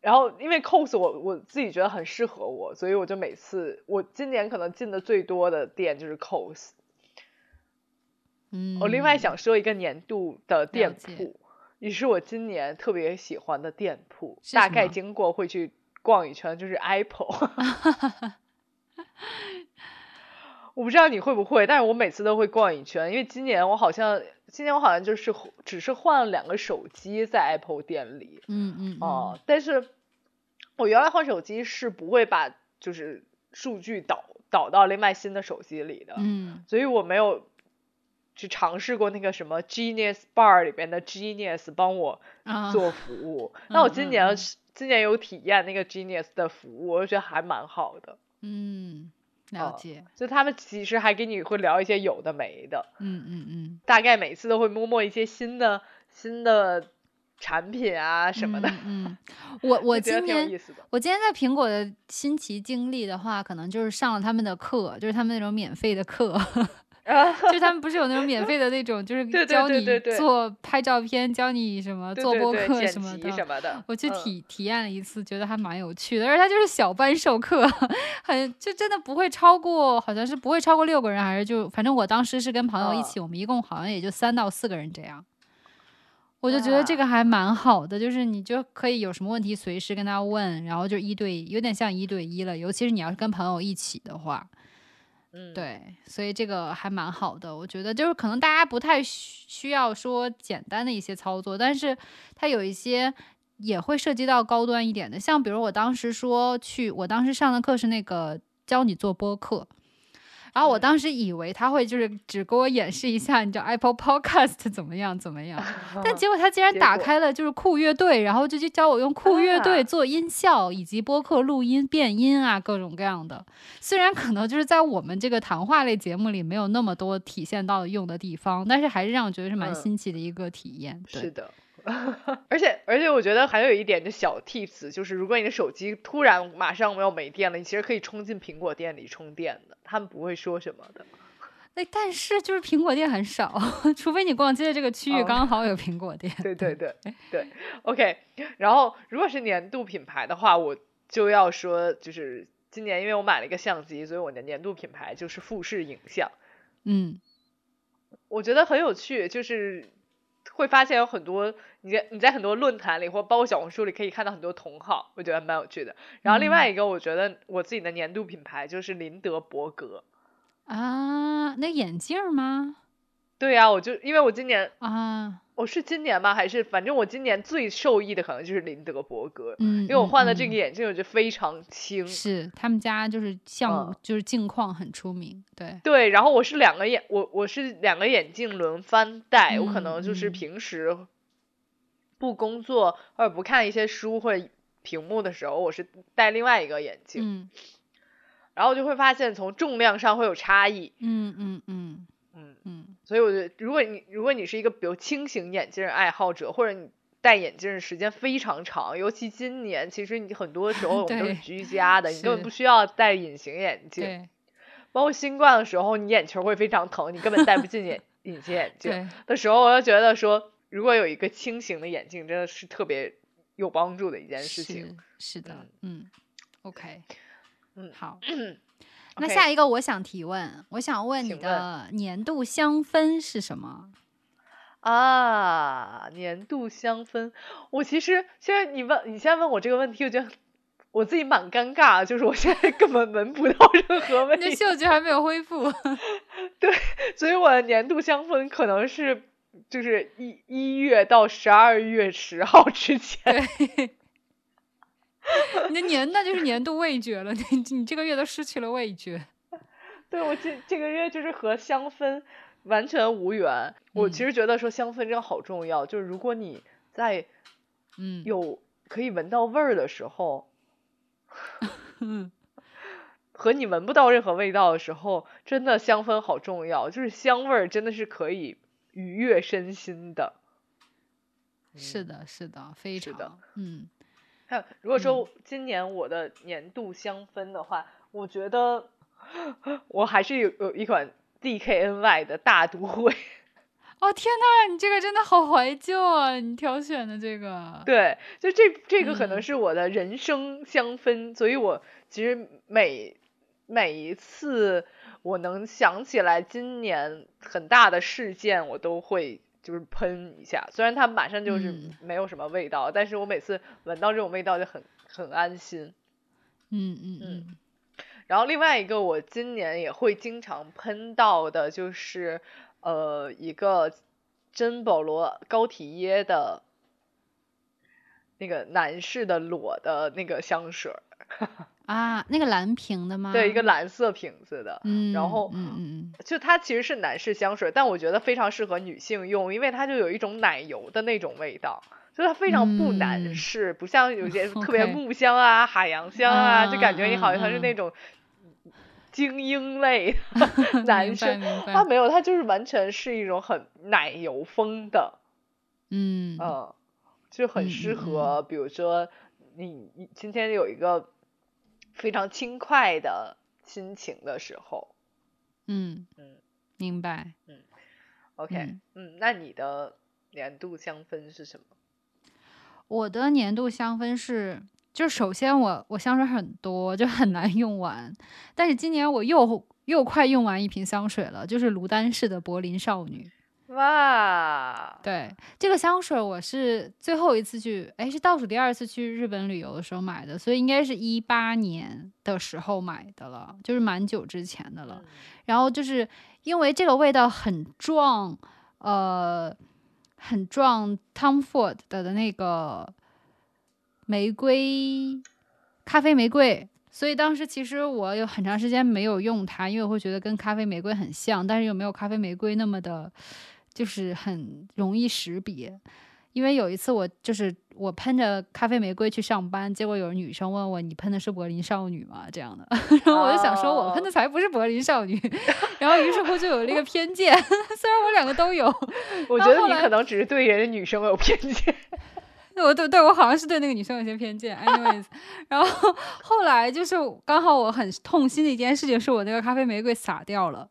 [0.00, 6.70] 然后因为 cos 我我自己觉得很适合我，所以我就每次我今年可能进的最多的店就是 cos。
[8.50, 11.38] 嗯，我另外想说一个年度的店铺，
[11.80, 17.50] 也是我今年特别喜欢的店铺，大概经过会去逛一圈，就是 Apple。
[20.74, 25.32] 我不知道你会不会，但是我每次都会逛一圈，因为今年我好像，今年我好像就是
[25.64, 29.88] 只是换了两个手机在 Apple 店里，嗯嗯哦，但是
[30.76, 33.22] 我原来换手机是不会把就是
[33.52, 37.46] 数据导导到另外新的手机里的，嗯，所以我没有
[38.34, 42.20] 去尝试过那个什么 Genius Bar 里边的 Genius 帮我
[42.72, 44.36] 做服务，那我今年
[44.74, 48.18] 今年有体验那个 Genius 的服务，我就觉得还蛮好的。
[48.44, 49.10] 嗯，
[49.50, 50.04] 了解。
[50.14, 52.84] 就他们其实还给你会聊一些有的没的。
[53.00, 53.80] 嗯嗯嗯。
[53.86, 55.80] 大概每次都会摸摸一些新的
[56.10, 56.90] 新的
[57.38, 58.70] 产品啊什么的。
[58.84, 59.16] 嗯。
[59.62, 66.38] 我我今天我今天在苹果的新奇经历的话，可能就是上了他们的课，就是他们那种免费的课。
[67.52, 69.86] 就他们不是有那种免费的那种，就是 教你
[70.16, 73.84] 做拍照片，教你什么做播客什么的。
[73.86, 76.26] 我去体体验了一次，觉得还蛮有趣的。
[76.26, 77.68] 而且他就是小班授课，
[78.24, 85.22] 很就真的不会超过，好像是不会超过六个人，还是就反正我当时是跟朋友一起，我们一共好像也就三到四个人这样。
[86.40, 92.56] 我就觉得这个还蛮好的，就是你就可以有什么问题随时跟他问，然后就一对，有点像一对一了。
[92.56, 94.46] 尤其是你要是跟朋友一起的话。
[95.52, 101.96] 对，所以这个还蛮好的，我觉得就是可能大家不太需要说简单的一些操作，但是
[102.36, 103.12] 它有一些
[103.56, 109.66] 也会涉及到高端一点的，像比如我当时说去，我当时上的课是那个教你做播客。
[110.54, 115.60] 然后我当时以为他会就是只给我演示一下，你知道 Apple Podcast 怎么样怎么样，
[116.04, 123.44] 但结果他竟然打开了就是酷乐队，然后就去教我用酷乐队做音效以及播客录音变音啊，各种各样的。
[123.80, 131.02] 虽然可能就是在我们这个谈话类节目里没有那么多体现到用的地方，但是还是让我觉得是蛮新奇的一个体验。
[131.08, 131.50] 是的。
[132.48, 141.04] 而且而且，我觉得还有一点就小 tips，就是如果你的手机突然马上没有没电了，你其实可以冲进苹果店里充电的，他们不会说什么的。
[141.74, 143.60] 那但是就是苹果店很少，
[143.96, 146.34] 除非你逛街的这个区域刚好有苹果店。
[146.42, 146.94] 对对对
[147.30, 147.46] 对
[147.82, 148.16] ，OK。
[148.56, 150.74] 然后如果是年度品牌的话，我
[151.08, 156.30] 就要说，就是今年因为我买了一个相机，所以我的年度品牌就是富士影像。
[156.84, 157.20] 嗯，
[158.28, 159.86] 我觉得很有趣，就是。
[160.54, 161.52] 会发现有很多
[161.82, 165.94] 你在你在很多论坛里或包括小红书里可以看到很多同好，我觉得蛮有趣的。
[166.22, 170.02] 然后另外一个，我觉得我自己的年度品牌就是林德伯格
[170.66, 172.76] 啊，那眼镜吗？
[173.36, 176.34] 对呀，我就因为我今年啊，我是今年吗？
[176.34, 180.48] 还是反正我今年最受益的可能就是林德伯格，嗯，因为我换了这嗯。
[180.48, 182.06] 个眼镜，我觉得非常轻。
[182.06, 183.94] 是他们家就是像、嗯。
[184.02, 190.96] 就是镜框很出名，对，对，然后我是两个眼，我我是两个眼镜轮番戴，我可能就是平时
[192.18, 194.48] 不工作或者不看一些书或者
[194.82, 195.86] 屏幕的时候，我是
[196.16, 197.50] 戴另外一个眼镜，嗯。
[198.54, 202.06] 然后就会发现从重量上会有差异，嗯嗯，嗯
[203.04, 206.90] 所以我觉得如果你如果你是一个比如轻型眼镜爱好者，或者你
[207.20, 214.28] 戴眼镜的时间非常长，尤其今年，其实你很多时候我们都是居家的，你根本不需要戴隐形眼镜，对
[214.92, 223.14] 包括新冠的时候，你眼球会非常疼，你根本戴不进眼 隐形眼镜对，的时候，我就觉得说，如果有一个轻型的眼镜，真的是特别
[223.56, 224.96] 有帮助的一件事情。
[225.18, 226.08] 是是的，嗯
[226.62, 227.02] ，OK，
[227.74, 228.18] 嗯好。
[229.16, 233.90] 那下一个我想提问，我想问你的年度香氛是什么？
[234.80, 237.32] 啊，年度香氛，
[237.70, 240.28] 我其实现在你问你现在问我这个问题，我觉得
[240.90, 245.72] 我自己蛮尴尬，就是我现在根本闻不到任何味你的嗅觉还没有恢复。
[246.60, 246.70] 对
[247.16, 249.22] 所以我的年度香氛可能是
[249.70, 253.48] 就是一一月到十二月十号之前。
[255.52, 259.26] 对，你的年那就是年度味觉了， 你你这个月都失去了味觉。
[260.10, 262.22] 对我这这个月就是和香氛
[262.64, 263.74] 完全无缘。
[263.92, 266.62] 我其嗯实觉得说香氛真的好重要，就是如果你
[266.92, 267.26] 在
[267.96, 270.48] 嗯，有可以闻到味儿的时候，
[272.00, 272.30] 嗯
[273.32, 276.90] 和你闻不到任何味道的时候，真的香氛好重要。
[276.90, 278.56] 就是香味儿真的是可以
[278.92, 280.34] 愉悦身心的。
[281.76, 283.88] 是的，是的，非常，嗯
[284.54, 288.88] 看，如果说今年我的年度香氛的话，我觉得
[289.88, 291.10] 我还是有有一款
[291.42, 293.12] DKNY 的大都会。
[294.00, 296.38] 哦天呐，你这个真的好怀旧啊！
[296.38, 301.80] 你挑选的这个，对，就这这个可能嗯是我的人生香氛，所以我
[302.10, 303.16] 其实每
[303.66, 304.84] 每一次
[305.22, 310.68] 我能想起来今年很大的事件，我都会就是喷一下。
[310.70, 315.92] 虽然它马上就是嗯没有什么味道，但是我每次闻到这种味道就很很安心。
[316.70, 317.56] 嗯嗯嗯，
[318.28, 322.40] 然后另外一个我今年也会经常喷到的就是
[322.80, 323.92] 呃一个
[324.52, 326.62] 珍保罗高缇耶的
[328.38, 331.02] 那个男士的裸的那个香水儿，
[331.86, 333.32] 啊，那个蓝瓶的吗？
[333.32, 341.82] 对，一个，蓝色瓶子的，嗯，然后嗯嗯嗯，就它其实是男士香水，但我觉得非常适合女性用，因为它就有一种奶油的那种味道。
[342.14, 347.92] 就它非常不男嗯士，不像有些特别木香啊、海洋香啊，就感觉你好像是那种
[349.10, 350.14] 精英类
[350.86, 351.40] 男生。
[351.40, 355.18] 明白它，没有，它就是完全是一种很奶油风的，
[355.90, 356.72] 嗯嗯，
[357.30, 359.08] 就很嗯适嗯合，比如说
[359.56, 361.08] 你你今天有一个
[361.94, 364.94] 非常轻快的心情的时候
[365.66, 366.36] 嗯嗯
[366.76, 367.32] 明白。
[367.46, 367.62] 嗯
[368.36, 369.96] ，OK，嗯嗯，那你的
[370.32, 371.64] 年度香氛是什么？
[372.88, 378.14] 我的年度香氛是，就首先我我香水很多，就很难用完。
[378.54, 383.30] 但是今年我又又快用完一瓶香水了，就是卢丹氏的柏林少女。
[383.74, 395.00] 哇，对，这个香水我是最后一次去，哎，是倒数第二次去日本旅游的时候买的，所以应该是一八年的时候买的了，就是蛮久之前的了。
[395.02, 395.08] 嗯
[395.46, 396.08] 然后就是
[396.44, 398.34] 因为这个味道很壮，
[398.78, 399.54] 呃，
[400.16, 402.90] 很壮 Tom Ford 的的那个
[404.06, 405.20] 玫瑰
[405.84, 413.12] 咖啡玫瑰，所以当时其实我有很长时间没有用它，因为我会觉得跟咖啡玫瑰很像，但是又没有咖啡玫瑰那么的，
[413.74, 415.78] 就是很容易识别。
[416.32, 422.26] 因为有一次我就是我喷着咖啡玫瑰去上班，结果有女生问我你喷的是柏林少女吗？
[422.32, 422.66] 这样的，
[423.06, 425.16] 然后我就想说我喷的才不是柏林少女，
[425.78, 427.32] 然后于是乎就有了一个偏见，
[427.78, 428.66] 虽然我两个都有，
[429.30, 431.72] 我觉得你可能只是对人家女生有偏见。
[432.56, 435.04] 我对对我好像是对那个女生有些偏见，anyways，
[435.48, 440.68] 然后后来就是刚好我很痛心的一件事情是我那个咖啡玫瑰洒掉了。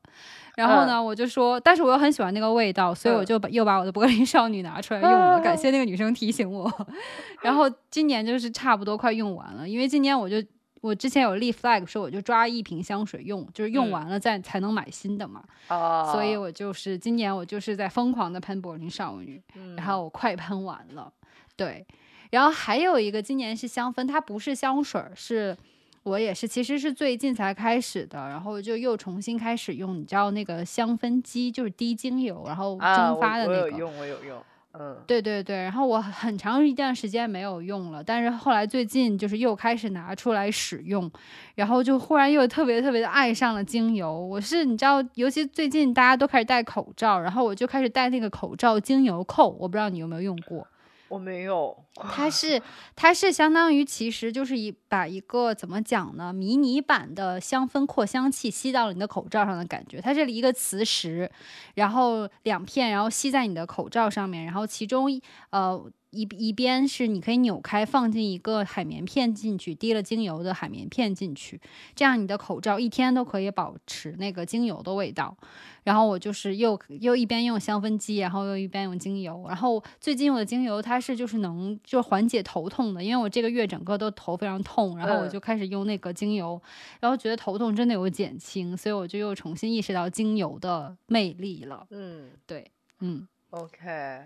[0.56, 5.40] 然后呢，我就说，但是我又很喜欢那个味道，所以我嗯就把又把我的柏林少女拿出来用了。
[5.42, 6.72] 感谢那个女生提醒我。
[7.42, 10.38] 然后今年就是差不多快用完了，因为今年我就
[10.82, 15.44] 我之前有立 flag 说我就抓一瓶香水用，就是用嗯完了再才能买新的嘛。
[15.70, 19.42] 啊，所以我就是今年我就是在疯狂的喷柏林少女。
[19.56, 21.12] 嗯然后我快喷完了，
[21.56, 21.86] 对。
[22.30, 25.56] 然后还有一个今年是香氛，它不是香水儿，是
[26.04, 34.38] 我也是，其实是最近才开始的，然后就又重新开始用，你知道那个香氛机就是滴精油，然后啊，蒸发的那个，我我有用，我有用。
[34.76, 41.10] 嗯，对对对，然后我很长一段时间没有用了，但是后来最近就是又开始拿出来使用，
[41.54, 44.20] 然后就忽然又特别特别的爱上了精油。
[44.20, 50.68] 我是你知道，尤其最近大家都开始戴口罩，然后我就开始戴那个口罩精油扣，我不知道你有没有用过。
[51.10, 52.62] 我没有，它是
[52.96, 60.02] 它是相当于其实就是一把一个怎么讲呢，迷你版的香氛扩香器吸到了你的口罩上的感觉。
[60.02, 61.30] 它是一个磁石，
[61.76, 65.08] 然后两片，然后吸在你的口罩上面，然后其中
[65.52, 65.92] 呃。
[66.14, 71.60] 一一边是你可以扭开放进一个海绵片进去，滴了精油的海绵片进去，
[71.96, 75.36] 这样你的口罩一天都可以保持那个精油的味道。
[75.84, 79.44] 然后我就是又又一边用香氛机，然后又一边用精油。
[79.50, 86.62] 然后最近用的精油它是就是能就缓解头痛的，因为我这个月整个都头非常痛，然后我就开始用那个精油，
[87.02, 91.86] 然后觉得头痛真的有减轻，所以我就又重新意识到精油的魅力了。
[91.90, 94.22] 嗯，对，嗯，OK，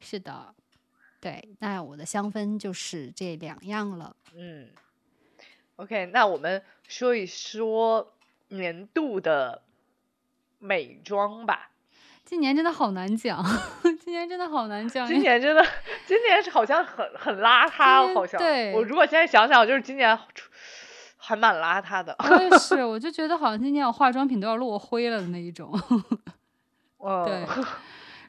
[0.00, 0.52] 是的。
[1.20, 4.14] 对，那我的香氛就是这两样了。
[4.34, 4.68] 嗯
[5.76, 8.14] ，OK，那我们说一说
[8.48, 9.62] 年度的
[10.58, 11.70] 美妆吧。
[12.24, 13.42] 今年真的好难讲，
[14.04, 15.08] 今年真的好难讲。
[15.08, 15.64] 今年真的，
[16.06, 18.38] 今年好像很很邋遢，好像。
[18.38, 18.72] 对。
[18.74, 20.16] 我如果现在想想，就是今年
[21.16, 22.14] 还蛮邋遢的。
[22.18, 25.72] 我也是， 我就觉得好像今年我化妆品都要落灰了的那一种。
[26.98, 27.44] 哦对。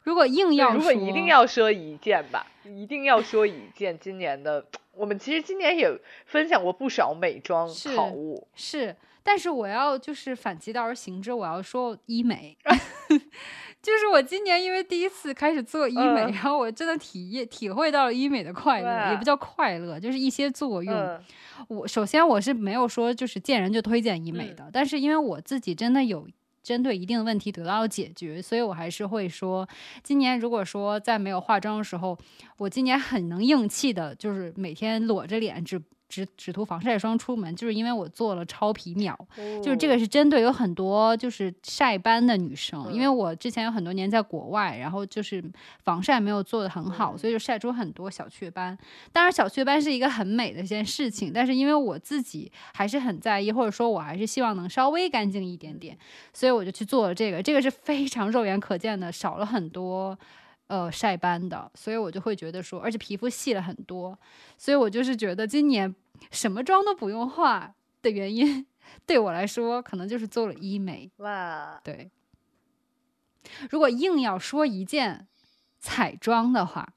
[0.03, 5.89] 如果硬要，如果一定要说一件吧，一定要说一件今年的，我们其实今年也
[6.25, 12.57] 分享过不少美妆好物，是，但是我要就是反其道而行之，我要说医美，
[13.81, 21.19] 就是我今年因为第一次开始做医美，然后我真的体验体会到了医美的快乐，也不叫快乐，就是一些作用。
[21.67, 26.27] 我首先我是没有说就是见人就推荐医美的，但是因为我自己真的有。
[26.63, 29.67] 针对一定的问题得到了解决，所以我还是会说，
[30.03, 32.17] 今年如果说在没有化妆的时候，
[32.57, 35.81] 我今年很能硬气的，就是每天裸着脸只。
[36.09, 39.15] 只只涂防晒霜出门，就是因为我做了超皮秒，
[39.63, 45.41] 就是这个是针对有很多就是晒斑的女生，因为我之前有很多年在国外，然后就是
[45.83, 48.77] 防晒没有做的很好，所以就晒出很多小雀斑。
[49.13, 55.95] 当然，小雀斑是一个很美的一件事情，但是因为我自己还是很在意，或者说我还是希望能稍微干净一点点，
[56.33, 57.43] 所以我就去做了这个。
[57.43, 60.17] 这个是非常肉眼可见的，少了很多。
[60.69, 64.17] 呃，晒斑的，所以我就会觉得说，而且皮肤细了很多，
[64.55, 65.93] 所以我就是觉得今年
[66.29, 68.63] 什么妆都不用化的原因，
[69.07, 71.09] 对我来说可能就是做了医美。
[71.17, 72.11] 哇，对。
[73.71, 75.27] 如果硬要说一件
[75.79, 76.93] 彩妆的话，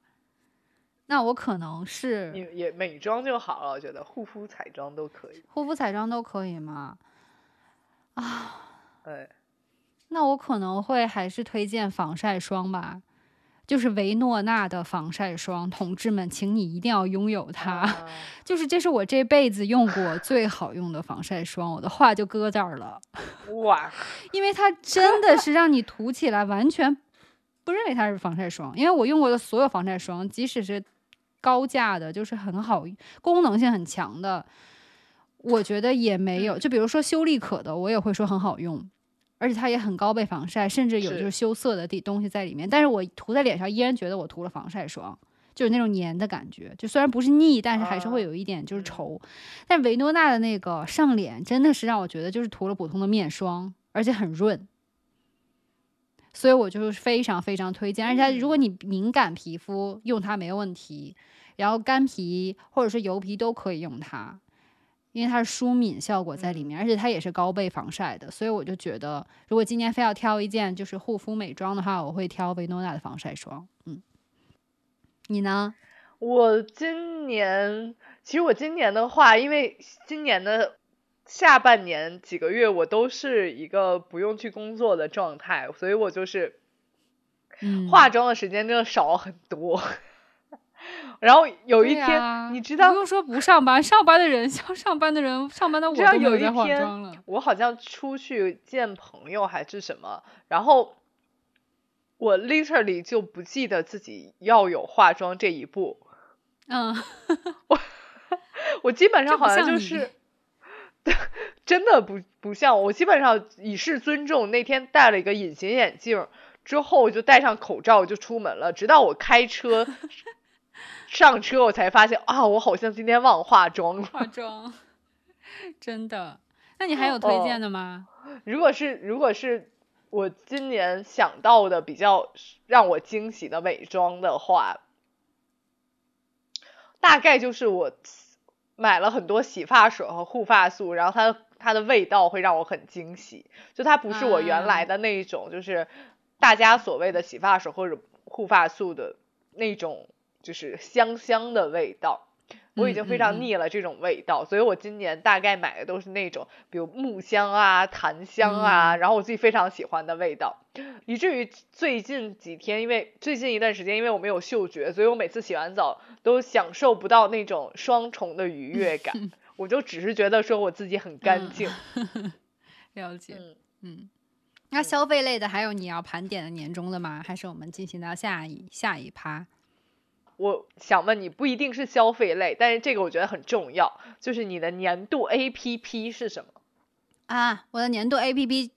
[1.07, 5.43] 那我可能是也也美妆就好了，我觉得护肤彩妆都可以。
[5.47, 6.95] 护肤彩妆都可以吗？
[8.13, 8.61] 啊，
[9.03, 9.27] 对。
[10.09, 13.01] 那我可能会还是推荐防晒霜吧。
[13.65, 17.89] 就是维诺娜的防晒霜，同志们，请你一定要拥有它。
[18.43, 22.99] 就是这是我这辈子用过最好用的防晒霜，我的话就搁这儿了。
[23.63, 23.89] 哇，
[24.33, 26.95] 因为它真的是让你涂起来完全
[27.63, 28.73] 不认为它是防晒霜。
[28.75, 30.83] 因为我用过的所有防晒霜，即使是
[31.39, 32.83] 高价的，就是很好、
[33.21, 34.45] 功能性很强的，
[35.37, 36.59] 我觉得也没有。
[36.59, 38.89] 就比如说修丽可的，我也会说很好用。
[39.43, 42.69] 而且它也很高倍防晒，甚至有就是羞涩的地东西在里面。
[42.69, 45.19] 但是我涂在脸上，依然觉得我涂了防晒霜，
[45.53, 46.73] 就是那种黏的感觉。
[46.77, 49.19] 就虽然不是腻，但是还是会有一点就是稠。
[49.67, 54.65] 但维诺娜的那个上脸真的是让我觉得就是涂了普通的面霜，而且很润。
[56.33, 58.07] 所以我就是非常非常推荐。
[58.07, 61.17] 而且如果你敏感皮肤用它没问题，
[61.57, 64.39] 然后干皮或者是油皮都可以用它。
[65.13, 73.67] 因为它是舒敏效果在里面，而且它也是高倍防晒的，所以我就觉得，如果今年非要挑一件就是护肤美妆的话，我会挑维诺娜的防晒霜。
[73.85, 74.01] 嗯，
[75.27, 75.75] 你呢？
[76.17, 80.77] 我今年其实我今年的话，因为今年的
[81.25, 86.59] 下半年几个月我都是一个不用去工作的状态，所以我就是
[87.91, 89.83] 化妆的时间真的少很多。
[91.23, 97.13] 然后有一天，你知道不用说不上班，上班的人 像上班的人，上班的我都有在化妆了。
[97.23, 100.97] 我好像出去见朋友还是什么，然后
[102.17, 105.97] 我 literally 就不记得自己要有化妆这一步。
[106.67, 106.93] 嗯，
[107.67, 107.79] 我
[108.81, 110.11] 我基本上好像就是，
[111.65, 114.51] 真的不不像我，基本上以示尊重。
[114.51, 116.27] 那天戴了一个隐形眼镜
[116.65, 119.87] 之后，我就戴上口罩就出门了，直到我开车。
[121.07, 124.03] 上车我才发现啊，我好像今天忘化妆了。
[124.03, 124.73] 化妆，
[125.79, 126.39] 真的？
[126.79, 128.07] 那你还有推荐的吗？
[128.43, 129.69] 如果是如果是
[130.09, 132.31] 我今年想到的比较
[132.67, 134.81] 让我惊喜的美妆的话，
[136.99, 137.91] 大概就是我
[138.75, 145.87] 买了很多洗发水和护发素，然后它它的味道会让我很惊喜，就它不是我原来的那一种，就是
[146.39, 149.15] 大家所谓的洗发水或者护发素的
[149.51, 150.07] 那种，
[150.43, 152.27] 就是香香的味道。
[152.75, 160.57] 我已经非常腻了这种味道，所以我今年大概买的都是那种，比如木香啊、檀香啊，然后我自己非常喜欢的味道，
[161.05, 169.13] 以至于最近几天，因为最近一段时间，因为我没有嗅觉，所以我每次洗完澡都享受不到那种双重的愉悦感，
[169.55, 171.69] 我就只是觉得说我自己很干净。
[172.93, 173.37] 了解，
[173.81, 174.09] 嗯，
[174.71, 177.21] 那消费类的还有你要盘点的年终的吗？
[177.23, 179.45] 还是我们进行到下一下一趴？
[180.43, 183.89] 我想问你，不一定是消费类，但是这个我觉得很重要，
[184.19, 186.51] 就是你的年度 A P P 是什么
[187.27, 187.63] 啊？
[187.71, 188.69] 我的年度 A P P，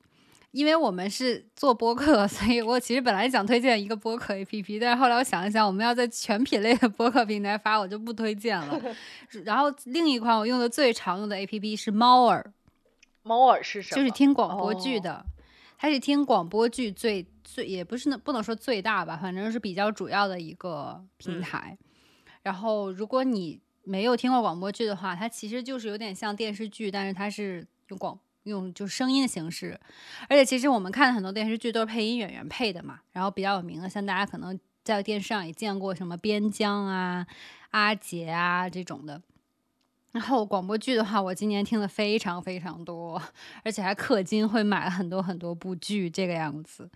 [0.53, 8.81] 因为我们是做播客， 所以我其实本来想推荐一个播客 A P P，但是后来我想一想，我们要在全品类的播客平台发，我就不推荐了。
[9.45, 12.53] 然后另一款我用的最常用的 A P P 是猫耳，
[13.25, 13.97] 猫耳是什么？
[13.97, 15.27] 就是听广播剧的，
[15.79, 17.27] 它是听广播剧最。
[17.49, 21.79] 最也不是那不能说最大吧，反正是比较主要的一个平台。
[22.43, 29.79] 然后，如果你没有听过广播剧的话，它其实就是有点像电视剧，但是它是用广用就声音的形式。
[30.29, 32.99] 而且，其实我们看的很多电视剧都是配音演员配的嘛。
[33.13, 37.25] 然后比较有名的，像大家可能在电视上也见过什么边疆啊、
[37.71, 39.23] 阿杰啊这种的。
[40.17, 43.23] 然后广播剧的话，我今年听了非常非常多，
[43.63, 46.89] 而且还氪金会买了很多很多部剧这个样子。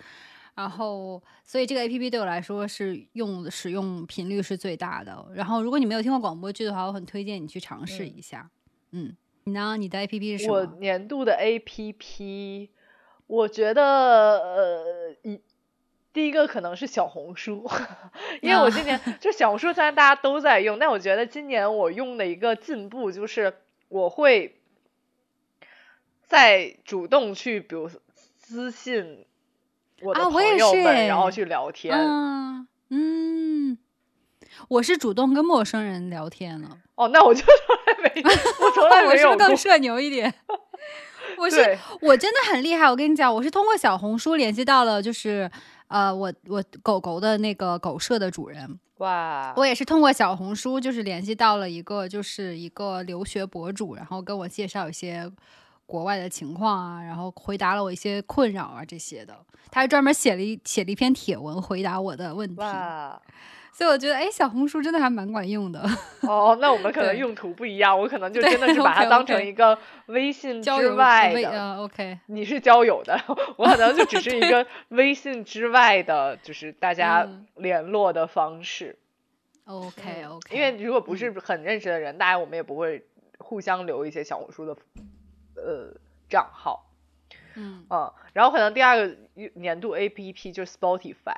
[0.54, 5.22] 然后，所以这个 A P P 对我来说是用使用频率是最大的。
[5.34, 8.50] 然后，如果你没有听过广播剧的话，我很推荐你去尝试一下。
[8.92, 9.14] 嗯，
[9.44, 9.76] 你呢？
[9.76, 10.54] 你的 A P P 是什么？
[10.54, 12.70] 我年度的 A P P，
[13.26, 13.82] 我觉得
[14.38, 15.38] 呃，一
[16.12, 17.68] 第一个可能是小红书，
[18.42, 23.54] 因为我今年就小红书虽然大家都在用，但我觉得今年我用的一个进步就是
[23.88, 24.60] 我会
[26.26, 27.90] 在主动去，比如
[28.36, 29.24] 私信。
[30.02, 31.94] 我的朋友们，然后去聊天。
[32.88, 33.76] 嗯，
[34.66, 36.78] 我是主动跟陌生人聊天了。
[36.94, 39.28] 哦，那我就从来没，我从来 没有。
[39.28, 40.32] 我是更社牛一点。
[41.36, 45.50] 我是我真的很厉害，我跟你讲，我是通过小红书联系到了，就是
[45.90, 48.80] 呃，我我狗狗的那个狗舍的主人。
[48.96, 49.52] 哇！
[49.56, 55.30] 我也是通过小红书，就是联系到了一个，就是一个留学博主，然后跟我介绍一些。
[55.86, 59.36] 国外的情况啊，然后回答了我一些困扰啊这些的，
[59.72, 62.62] 他还专门写了一写了一篇帖文回答我的问题，
[63.72, 65.82] 所以我觉得哎，小红书真的还蛮管用的。
[66.22, 71.76] 哦，那我们可能用途不一样，我可能 就真的是把它当成一个微信之外的。
[71.76, 73.18] OK，你是交友的，
[73.56, 78.98] 我可能就只是一 个微信之外的，就是大家联络的方式。
[79.64, 83.04] OK OK，因为如果不是很认识的人，大家我们也不会
[83.38, 84.76] 互相留一些小红书的。
[85.56, 85.92] 呃，
[86.30, 86.86] 账号，
[87.54, 87.84] 嗯
[88.32, 89.14] 然后可能第二个
[89.54, 91.36] 年度 A P P 就是 Spotify，然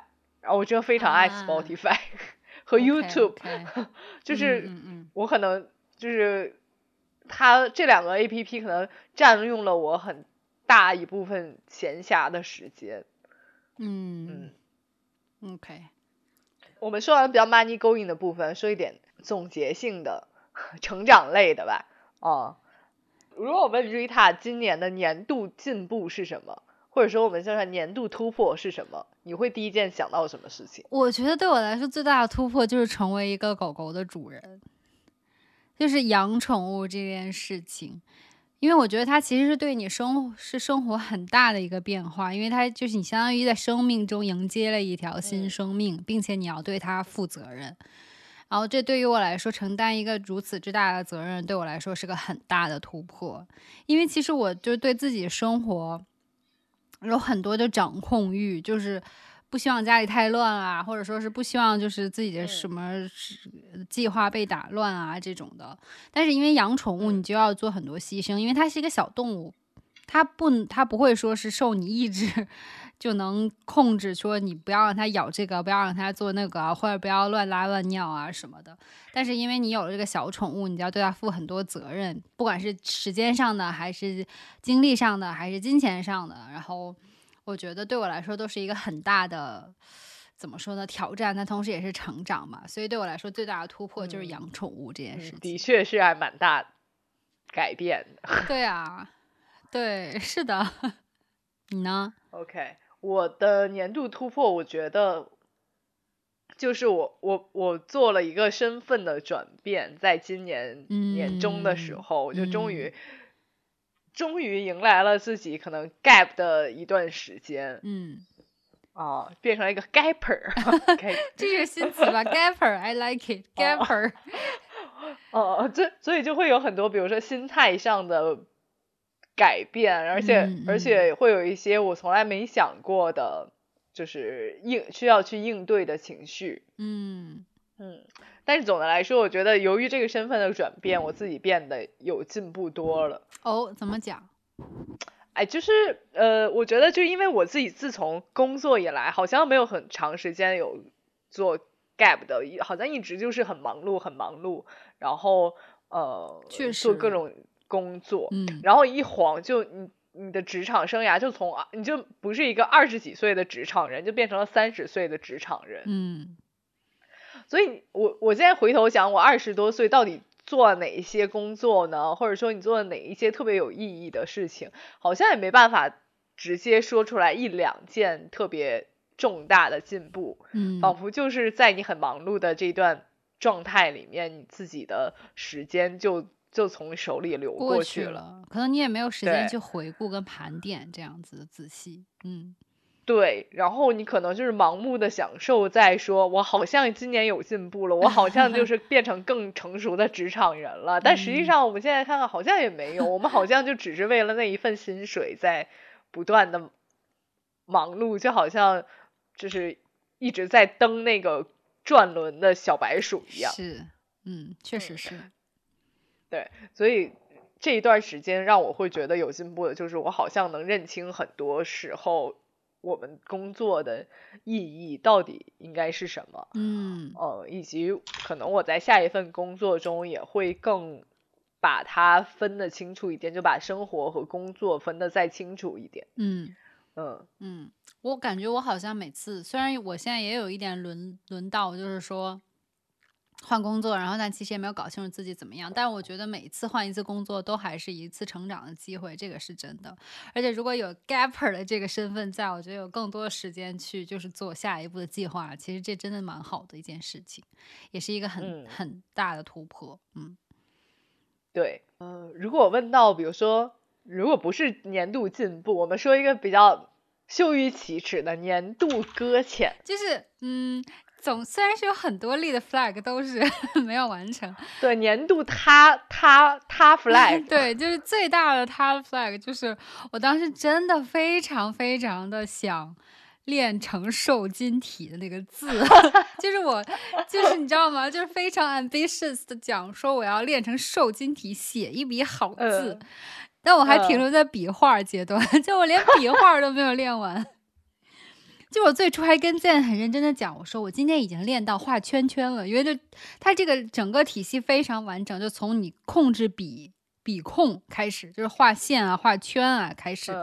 [0.51, 1.97] 后我真的非常爱 Spotify
[2.65, 3.35] 和 YouTube，
[4.23, 4.69] 就是
[5.13, 5.67] 我可能
[5.97, 6.59] 就是
[7.27, 10.25] 它这两个 A P P 可能占用了我很
[10.65, 13.05] 大一部分闲暇的时间，
[13.77, 14.51] 嗯
[15.41, 15.81] 嗯，OK，
[16.79, 20.27] 我们说完比较 money going 的部分，说一点总结性的
[20.81, 21.85] 成长类的吧，
[22.19, 22.57] 啊。
[23.35, 26.61] 如果我问 Rita 今年的年度进步是什么，
[26.93, 30.85] 或者说我们叫它年度突破是什么，你会第一件想到什么事情？
[30.91, 34.61] 我觉得对我来说最大的突破就是成为一个狗狗的主人，
[35.75, 37.99] 就是养宠物这件事情，
[38.59, 47.75] 因为我觉得它其实是对你生是生活很大的一个变化，因为它就是你相当于在生命中迎接了一条新生命，并且你要对它负责任。
[48.49, 53.43] 然后，这对于我来说，承担一个如此之大的责任，对我来说是个很大的突破。
[53.87, 56.05] 因为其实我就对自己生活
[57.05, 59.01] 有很多的掌控欲，就是
[59.49, 62.93] 不希望家里太乱啊，或者说是不希望就是自己的什么
[63.89, 65.77] 计划被打乱啊这种的。
[66.11, 69.53] 但是因为养宠物，你就要做很多牺牲，因为它是一个小动物，
[70.13, 72.29] 它不，它不会说是受你意志。
[72.99, 78.77] 就能控制说你不要让它咬这个，不要让它做那个，或者不要乱拉乱尿啊什么的。
[79.11, 84.25] 但是因为你有了这个小宠物，你就要对它负很多责任，不管是时间上的，还是
[84.61, 86.47] 精力上的，还是金钱上的。
[86.49, 86.95] 然后
[87.43, 89.73] 我觉得对我来说都是一个很大的，
[90.37, 90.87] 怎么说呢？
[90.87, 92.65] 挑战，但同时也是成长嘛。
[92.67, 95.39] 所以对我来说最大的突破就是养宠物这件事情。
[95.39, 96.65] 的确是还蛮大
[97.51, 98.29] 改变的。
[98.47, 99.09] 对啊，
[99.73, 100.65] 对，是的。
[101.69, 102.77] 你呢？OK。
[103.01, 105.29] 我的年度突破，我觉得
[106.55, 112.93] 就是我我我做了一个身份的转变，在今年年中的时候，我就终于
[114.13, 117.81] 终于迎来了自己可能 gap 的一段时间。
[117.83, 118.19] 嗯，
[118.93, 120.53] 哦，变成了一个 gapper，
[121.35, 124.13] 这是新词吧？gapper，I like it，gapper。
[125.31, 128.45] 哦，这所以就会有很多，比如说心态上的。
[129.35, 133.49] 改变，而且而且会有一些我从来没想过的，
[133.91, 136.61] 就是应需要去应对的情绪。
[136.77, 137.43] 嗯
[137.79, 138.05] 嗯，
[138.45, 143.23] 但是总的来说，我觉得由于这个身份的转变，我自己变得有进步多了。
[143.41, 144.29] 哦，怎么讲？
[145.33, 145.71] 哎，就是
[146.13, 150.77] 呃，我觉得就因为我自己自从工作以来，好像没有很长时间有
[151.31, 151.57] 做
[151.97, 154.63] gap 的，好像一直就是很忙碌，很忙碌，
[154.99, 155.55] 然后
[155.89, 156.39] 呃，
[156.71, 157.33] 做各种。
[157.73, 166.37] 工作，嗯，然后一晃就你你的职场生涯就从你就不是一个二十几岁的职场人，就变成了三十岁的职场人，嗯，
[167.47, 172.13] 所以我我现在回头想，我二十多岁到底做了哪一些工作呢？
[172.13, 174.69] 或者说你做了哪一些特别有意义的事情？
[174.99, 175.97] 好像也没办法
[176.37, 178.85] 直接说出来一两件特别
[179.17, 183.07] 重大的进步，嗯，仿佛就是在你很忙碌的这段
[183.39, 186.27] 状态里面，你自己的时间就。
[186.53, 192.55] 就从手里流过去了，可能你也没有时间去回顾跟盘点这样子的仔细，嗯，
[193.05, 205.67] 对，然后你可能就是盲目的享受，在说我好像今年有进步了，我好像就 是变成更成熟的职场人了，但实际上我们现在看看好像也没有，我们好像就只是为了那一份薪水在
[206.11, 206.69] 不断的
[207.65, 208.85] 忙碌，就好像
[209.35, 209.77] 就是
[210.19, 211.47] 一直在蹬那个
[211.83, 213.87] 转轮的小白鼠一样，是，
[214.25, 215.19] 嗯，确实是。
[216.33, 217.11] 对，所以
[217.59, 222.35] 这一段时间让我会觉得有进步的，就是我好像能认清很多时候
[222.81, 224.07] 我们工作的
[224.43, 227.93] 意义到底应该是什么，嗯，呃，以及
[228.25, 231.03] 可能我在下一份工作中也会更
[231.59, 236.55] 把它分得清楚一点，就把生活和工作分得再清楚一点，嗯
[236.95, 237.71] 嗯嗯，
[238.01, 242.41] 我感觉我好像每次，虽然我现在也有一点轮轮到，就是说。
[243.45, 245.71] 换工作，然后但其实也没有搞清楚自己怎么样。
[245.73, 249.95] 但是我觉得每一次换一次工作都还是一次成长的机会，这个是真的。
[250.33, 255.55] 而且如果有 gapper 的这个身份在，我觉得有更多的时间去就是做下一步的计划。
[255.55, 257.43] 其实这真的蛮好的一件事情，
[257.91, 259.99] 也是一个很很大的突破。
[260.15, 260.37] 嗯，
[261.51, 266.89] 对，呃，如果问到比如说，如果不是年度进步，我们说一个比较
[267.27, 270.83] 羞于启齿的年度搁浅，就是嗯。
[271.23, 273.41] 总虽然是有很多例的 flag 都是
[273.85, 279.75] 没有完成，对年度他他他 flag， 对，就是最大的他 flag 就是
[280.11, 282.93] 我当时真的非常非常的想
[283.45, 285.67] 练成瘦金体的那个字，
[286.41, 286.83] 就是我
[287.29, 288.09] 就是你知道吗？
[288.09, 292.99] 就是非常 ambitious 的讲说我要练成瘦金体，写一笔好字，
[293.63, 297.45] 但我还停留在笔画阶段，就我连笔画都没有练完。
[298.73, 302.99] 就我最初还跟建很认真的讲，我说我今天已经练到画圈圈了，因为就
[303.39, 306.91] 他这个整个体系非常完整，就从你控制笔
[307.23, 310.35] 笔控开始，就是画线啊、画圈啊开始。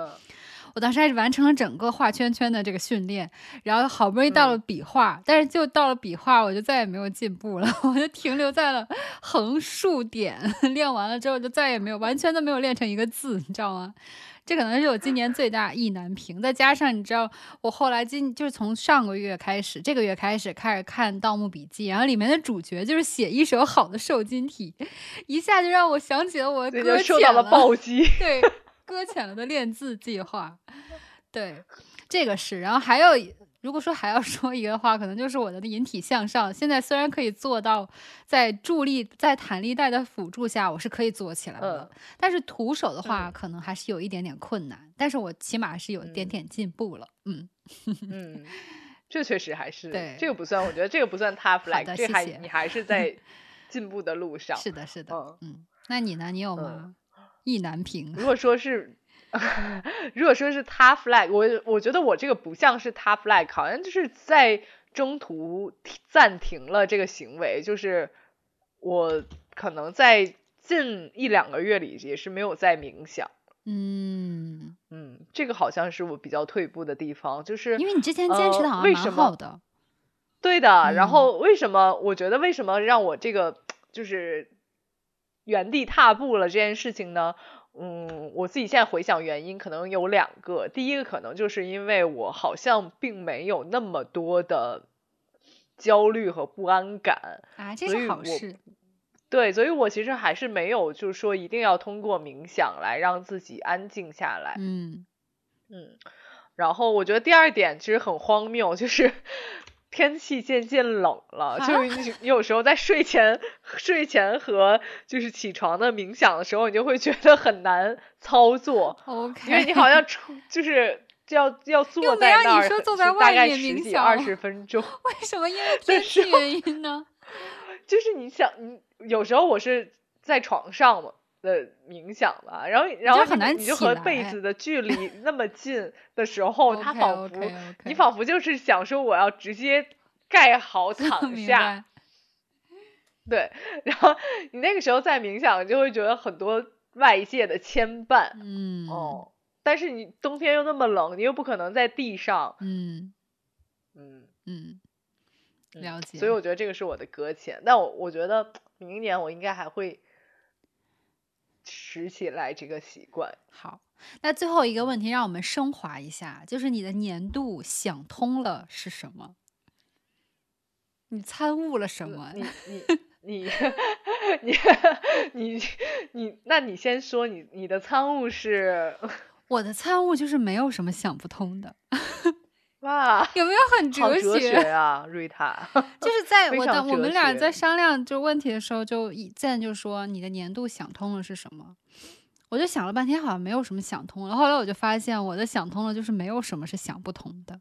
[0.75, 3.31] 我当时还是完成了整个画圈圈的这个训练，
[3.63, 8.87] 然后好不容易到了笔画，但是就到了笔画，我就再也没有进步了， 我就停留在了
[9.21, 10.39] 横竖点。
[10.75, 13.95] 练完了之后就再也没有完全都没有练成一个字，你知道吗？
[14.47, 24.75] 这可能是我今年最大意难平，再加上你知道，我后来今就是从上个月开始，这个月开始开始看《盗墓笔记》，然后里面的主角就是写一手好的瘦金体，
[25.27, 28.41] 一下就让我想起了我搁浅了暴击，对，
[28.91, 30.59] 搁浅了的练字计划，
[31.31, 31.63] 对，
[32.09, 33.11] 这个是，然后还有。
[33.63, 36.51] 如果说还要说一个话，可能就是我的引体向上。
[36.53, 37.87] 现在虽然可以做到
[38.25, 44.91] 在助力、在弹力带的辅助下，我是可以做起来的，但是徒手的话，可能还是有一点点困难。
[44.97, 47.07] 但是我起码是有一点点进步了。
[47.27, 47.47] 嗯
[48.11, 48.47] 嗯，
[49.11, 53.15] 这确实还是对这个不算，我觉得这个不算 tough like，这还你还是在
[53.69, 54.57] 进步的路上。
[54.57, 55.37] 是的，是的。
[55.43, 56.33] 嗯，那你呢？
[56.33, 56.95] 你有吗？
[57.45, 58.15] 意难平。
[58.17, 58.97] 如果说是。
[60.15, 64.61] 如果说是他 flag，我我觉得我这个不像是他 flag，好像就是在
[64.93, 65.73] 中途
[66.09, 68.11] 暂停了这个行为，就是
[68.81, 69.23] 我
[69.55, 73.31] 可能在近一两个月里也是没有在冥想。
[73.65, 79.61] 嗯嗯，这个好像是我比较退步的地方，就是因为你之前坚持的好像蛮好的。
[80.43, 83.63] 对的，然后为什么我觉得为什么让我这个
[83.93, 84.51] 就是
[85.45, 87.35] 原地踏步了这件事情呢？
[87.73, 90.69] 嗯，我自己现在回想原因，可能有两个。
[90.69, 94.87] 第一个可能就是因为我好像并没有那么多的
[95.79, 98.57] 焦虑和不安感啊，这是好事。
[99.29, 104.57] 对，所以我其实还是没有，就是说一定要通过冥想来让自己安静下来。
[104.59, 105.07] 嗯
[105.71, 105.97] 嗯，
[106.57, 109.13] 然后我觉得第二点其实很荒谬，就是
[109.91, 113.41] 天气渐渐冷了，就是你有时候在睡前、
[113.77, 118.97] 睡前和就是起床的冥想的时候，你就会觉得很难操作。
[119.07, 122.69] OK，因为你好像出就是要要坐在那儿，
[123.19, 124.83] 大概十几二十分钟。
[125.05, 125.49] 为什么？
[125.49, 127.07] 因为天气原因呢？
[127.87, 128.81] 就是你想你。
[129.09, 131.13] 有时候我是在床上嘛
[131.43, 133.25] 的冥想吧，然后然后
[133.55, 137.53] 你就和被子的距离那么近的时候，它仿佛
[137.85, 139.87] 你仿佛就是想说我要直接
[140.29, 141.85] 盖好 躺下，
[143.29, 143.51] 对，
[143.85, 144.15] 然后
[144.53, 148.89] 你那个时候在冥想就会觉得很多外界的牵绊，嗯。
[148.89, 149.33] 哦，
[149.63, 153.13] 但是你冬天又那么冷，你又不可能在地上，嗯。
[153.95, 154.81] 嗯嗯，
[155.73, 158.53] 了解，所以我觉得这个是我的搁浅，但我我觉得。
[158.83, 160.01] 明年我应该还会
[161.65, 163.33] 拾起来这个习惯。
[163.51, 163.81] 好，
[164.23, 169.35] 那最后一个问题，让我们升华一下，就是你的年度想通了是什么？
[171.09, 172.33] 你参悟了什么？
[172.37, 172.83] 你你
[173.23, 173.51] 你
[174.43, 174.53] 你
[175.35, 175.63] 你
[176.13, 178.97] 你，那你先说，你你的参悟是？
[179.49, 181.75] 我的参悟就是没有什么想不通的。
[182.81, 185.69] 哇，有没有很哲学 啊，瑞塔？
[186.01, 191.77] 就是在我的我们俩在商量就问题的时候，就一见就说你的年度想通了是什么？
[192.49, 194.35] 我就想了半天，好像没有什么想通了。
[194.35, 197.61] 后来我就发现，我的想通了就是没有什么是想不通的。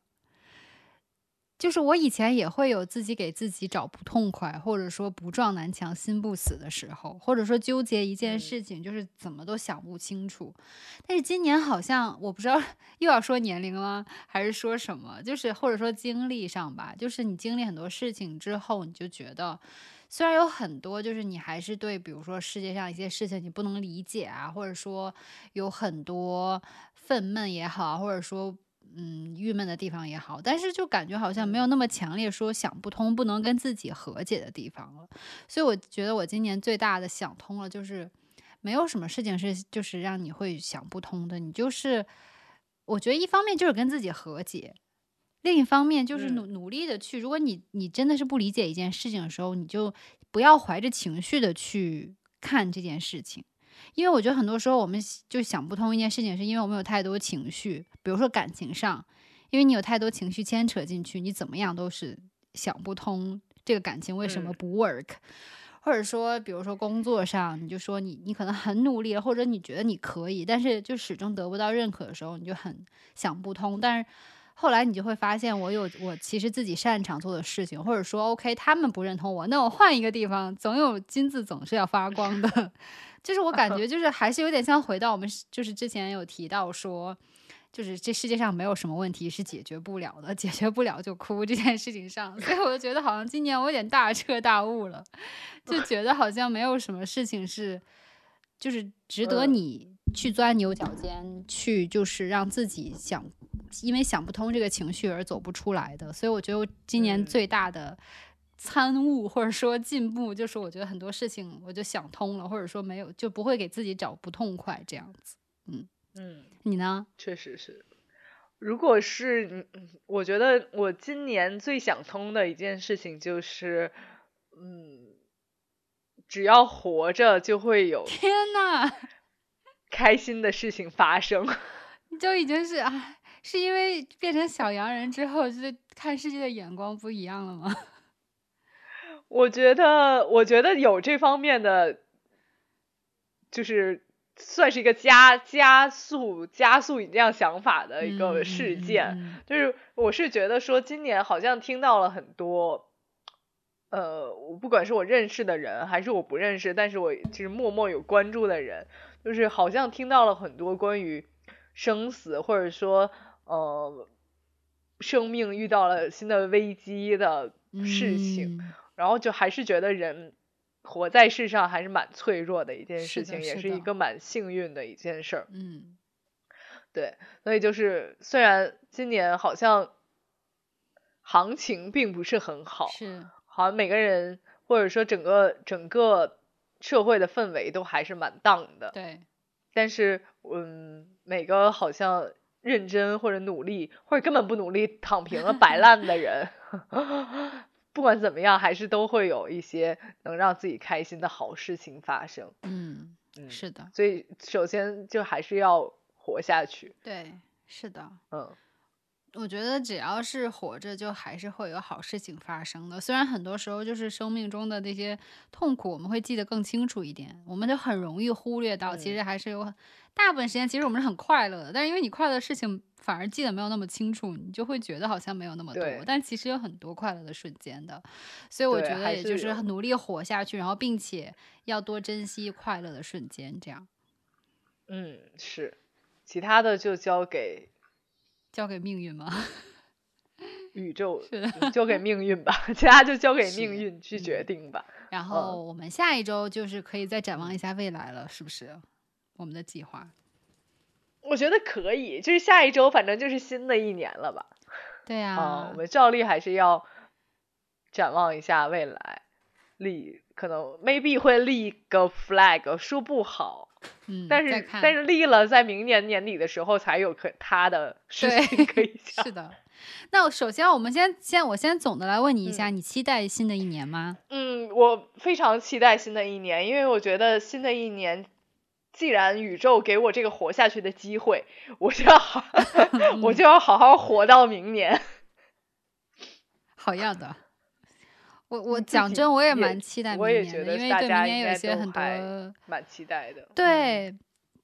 [1.60, 10.54] 就是我以前也会有自己给自己找不痛快，或者说不撞南墙心不死的时候，或者说纠结一件事情，就是怎么都想不清楚。
[11.06, 12.58] 但是今年好像我不知道
[13.00, 19.60] 又要说年龄了，还是说什么，就是或者说经历上吧，就是你经历很多事情之后，你就觉得
[20.08, 25.14] 虽然有很多，就是你还是对，比如说世界上一些事情你不能理解啊，或者说
[25.52, 26.62] 有很多
[26.94, 28.58] 愤懑也好，或者说。
[28.96, 35.08] 嗯，郁闷的地方也好，但是就感觉好像没有那么强烈说想不通、不能跟自己和解的地方了。
[35.48, 38.10] 所以我觉得我今年最大的想通了，就是
[38.62, 41.40] 没有什么事情是就是让你会想不通的。
[41.40, 42.06] 你就是
[42.86, 44.74] 我觉得一方面就是跟自己和解，
[45.42, 47.20] 另一方面就是努努力的去。
[47.20, 49.94] 如果你你真的是不理解一件事情的时候，你就
[50.32, 53.44] 不要怀着情绪的去看这件事情。
[53.96, 59.04] 因为我觉得很多时候我们就想不通一件事情，是因为我们有太多情绪，比如说感情上，
[59.50, 62.18] 因为你有太多情绪牵扯进去，你怎么样都是
[62.54, 65.08] 想不通这个感情为什么不 work，
[65.82, 73.80] 或者说，比如说工作上，你就说你你可能很努力了，或者你觉得你可以，但是就始终得不到认可的时候，你就很想不通。
[73.80, 74.10] 但是
[74.62, 82.72] 后来你就会发现，我有我其实自己擅长做的事情，或者说 OK，他们不认同我，那我换一个地方，总有金子总是要发光的。
[83.24, 87.18] 就是我感觉，就是还是有点像回到我们就是之前有提到说，
[87.72, 95.02] 就是这世界上没有什么问题是解决不了的，解决不了就哭这件事情上，所以我就觉得好像今年我有点大彻大悟了，
[95.66, 97.82] 就觉得好像没有什么事情是
[98.60, 103.26] 就是值得你去钻牛角尖，去就是让自己想
[103.82, 107.98] 因为想不通这个情绪而走不出来的，所以我觉得今年最大的。
[108.62, 115.38] 参悟或者说进步，就是我觉得很多事情我就想通了，或者说没有就不会给自己找不痛快这样子。
[115.68, 117.08] 嗯嗯，你呢？
[117.18, 117.86] 确实是。
[118.58, 123.94] 如果是嗯，我觉得我今年最想通的一件事情就是，
[124.62, 125.08] 嗯，
[126.28, 128.92] 只要活着就会有天呐，
[129.90, 131.48] 开心的事情发生。
[132.10, 137.76] 你就已经是啊，是因为变成小洋人之后，就是看世界的眼光不一样了吗？
[139.28, 142.00] 我觉得，我觉得有这方面的，
[143.52, 144.04] 就是
[144.36, 149.40] 算是一个加加速加速你这样想法的一个事件。
[149.46, 152.90] 就是我是觉得说，今年好像听到了很多，
[153.92, 158.88] 呃，我不管是我认识的人，还是我不认识，但是我就是默默有关注的人，
[159.24, 161.28] 就是好像听到了很多关于
[161.74, 163.12] 生死，或者说
[163.46, 164.08] 呃，
[165.00, 167.54] 生命遇到了新的危机的
[167.86, 168.60] 事情。
[168.96, 170.34] 然后就还是觉得人
[170.82, 175.48] 活在世上还是蛮脆弱的一件事情，也是一个蛮幸运的一件事儿。
[175.54, 175.98] 嗯，
[176.92, 177.16] 对，
[177.46, 179.94] 所以就是虽然今年好像
[181.22, 186.39] 行情并不是很好，是，好像每个人或者说整个整个
[186.82, 188.92] 社会的氛围都还是蛮荡的。
[188.92, 189.22] 对，
[189.74, 192.32] 但是嗯，每个好像
[192.62, 196.48] 认真或者努力或者根本不努力躺平了摆烂的人，
[197.94, 202.52] 不管怎么样，还是都会有一些能让自己开心的好事情发生。
[202.64, 206.96] 嗯，嗯，是的，所以首先就还是要活下去。
[207.04, 207.34] 对，
[207.68, 208.10] 是的。
[208.32, 208.56] 嗯
[209.34, 213.00] 我觉得只要是活着，就还是会有好事情发生的。
[213.00, 215.18] 虽然很多时候就是生命中的那些
[215.52, 219.74] 痛苦，我们会记得更清楚一点，我们就很容易忽略到，其嗯实还是有很
[220.14, 221.74] 大部分时间，其实我们是很快乐的。
[221.74, 228.02] 但是因为你快乐的事情反而记得没有那么清楚，你就会觉得好像没有那么多，但其实有很多快乐的瞬间的。
[228.50, 231.34] 所以我觉得也就是努力活下去，然后并且
[231.66, 233.88] 要多珍惜快乐的瞬间，这样
[234.88, 235.78] 嗯，是，
[236.26, 237.70] 其他的就交给
[238.52, 239.30] 交给命运吗？
[240.74, 241.22] 宇宙
[241.74, 244.86] 交给命运吧，其他就交给命运去决嗯定吧。
[245.10, 248.80] 然后我们下一周就是可以再展望一下未来了，是不是？
[249.36, 250.08] 我们的计划。
[251.22, 254.46] 我觉得可以，就是下一周反正就是新的一年了吧。
[255.06, 256.86] 对啊，啊我，们照例还是要
[257.92, 259.24] 展望一下未来，
[259.78, 263.69] 立可能 maybe 会立个 flag，说不好，
[264.08, 269.24] 嗯，但是但是立了，在明年年底的时候才有可他的 事情可以讲。
[269.26, 269.52] 是的。
[270.12, 274.18] 那首先，我们先先我先总的来问你一嗯下，你期待新的一年吗？
[274.30, 278.26] 嗯，我非常期待新的一年，因为我觉得新的一年，
[278.92, 281.46] 既然宇宙给我这个活下去的机会，
[281.78, 282.44] 我就要好，
[283.24, 285.02] 我就要好好活到明年。
[286.76, 287.36] 好样的。
[288.50, 292.02] 我我讲真，我也也蛮期待明我也年的，觉得因为对明年有一些很多
[292.66, 293.42] 蛮期待的。
[293.42, 294.16] 嗯，对，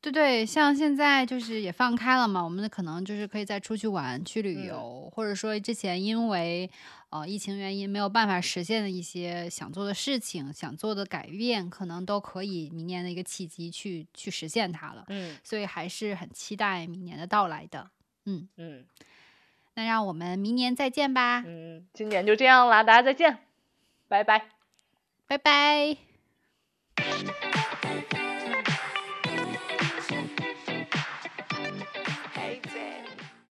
[0.02, 6.70] 对对，像现在就是也放开了嘛，我们可能就是可以再出去玩、去旅嗯游，或者说之前因为
[7.10, 15.06] 呃疫情原因没有办法实现的一些想做的事情、想做的改变，可能都可以明年的一个契机去去实现它了。
[15.10, 17.90] 嗯所以还是很期待明年的到来的。
[18.26, 18.84] 嗯，嗯
[19.76, 23.38] 那让我们明年再见吧，嗯，今年就这样啦，大家再见，
[24.08, 24.44] 拜拜。
[25.28, 25.98] 拜拜。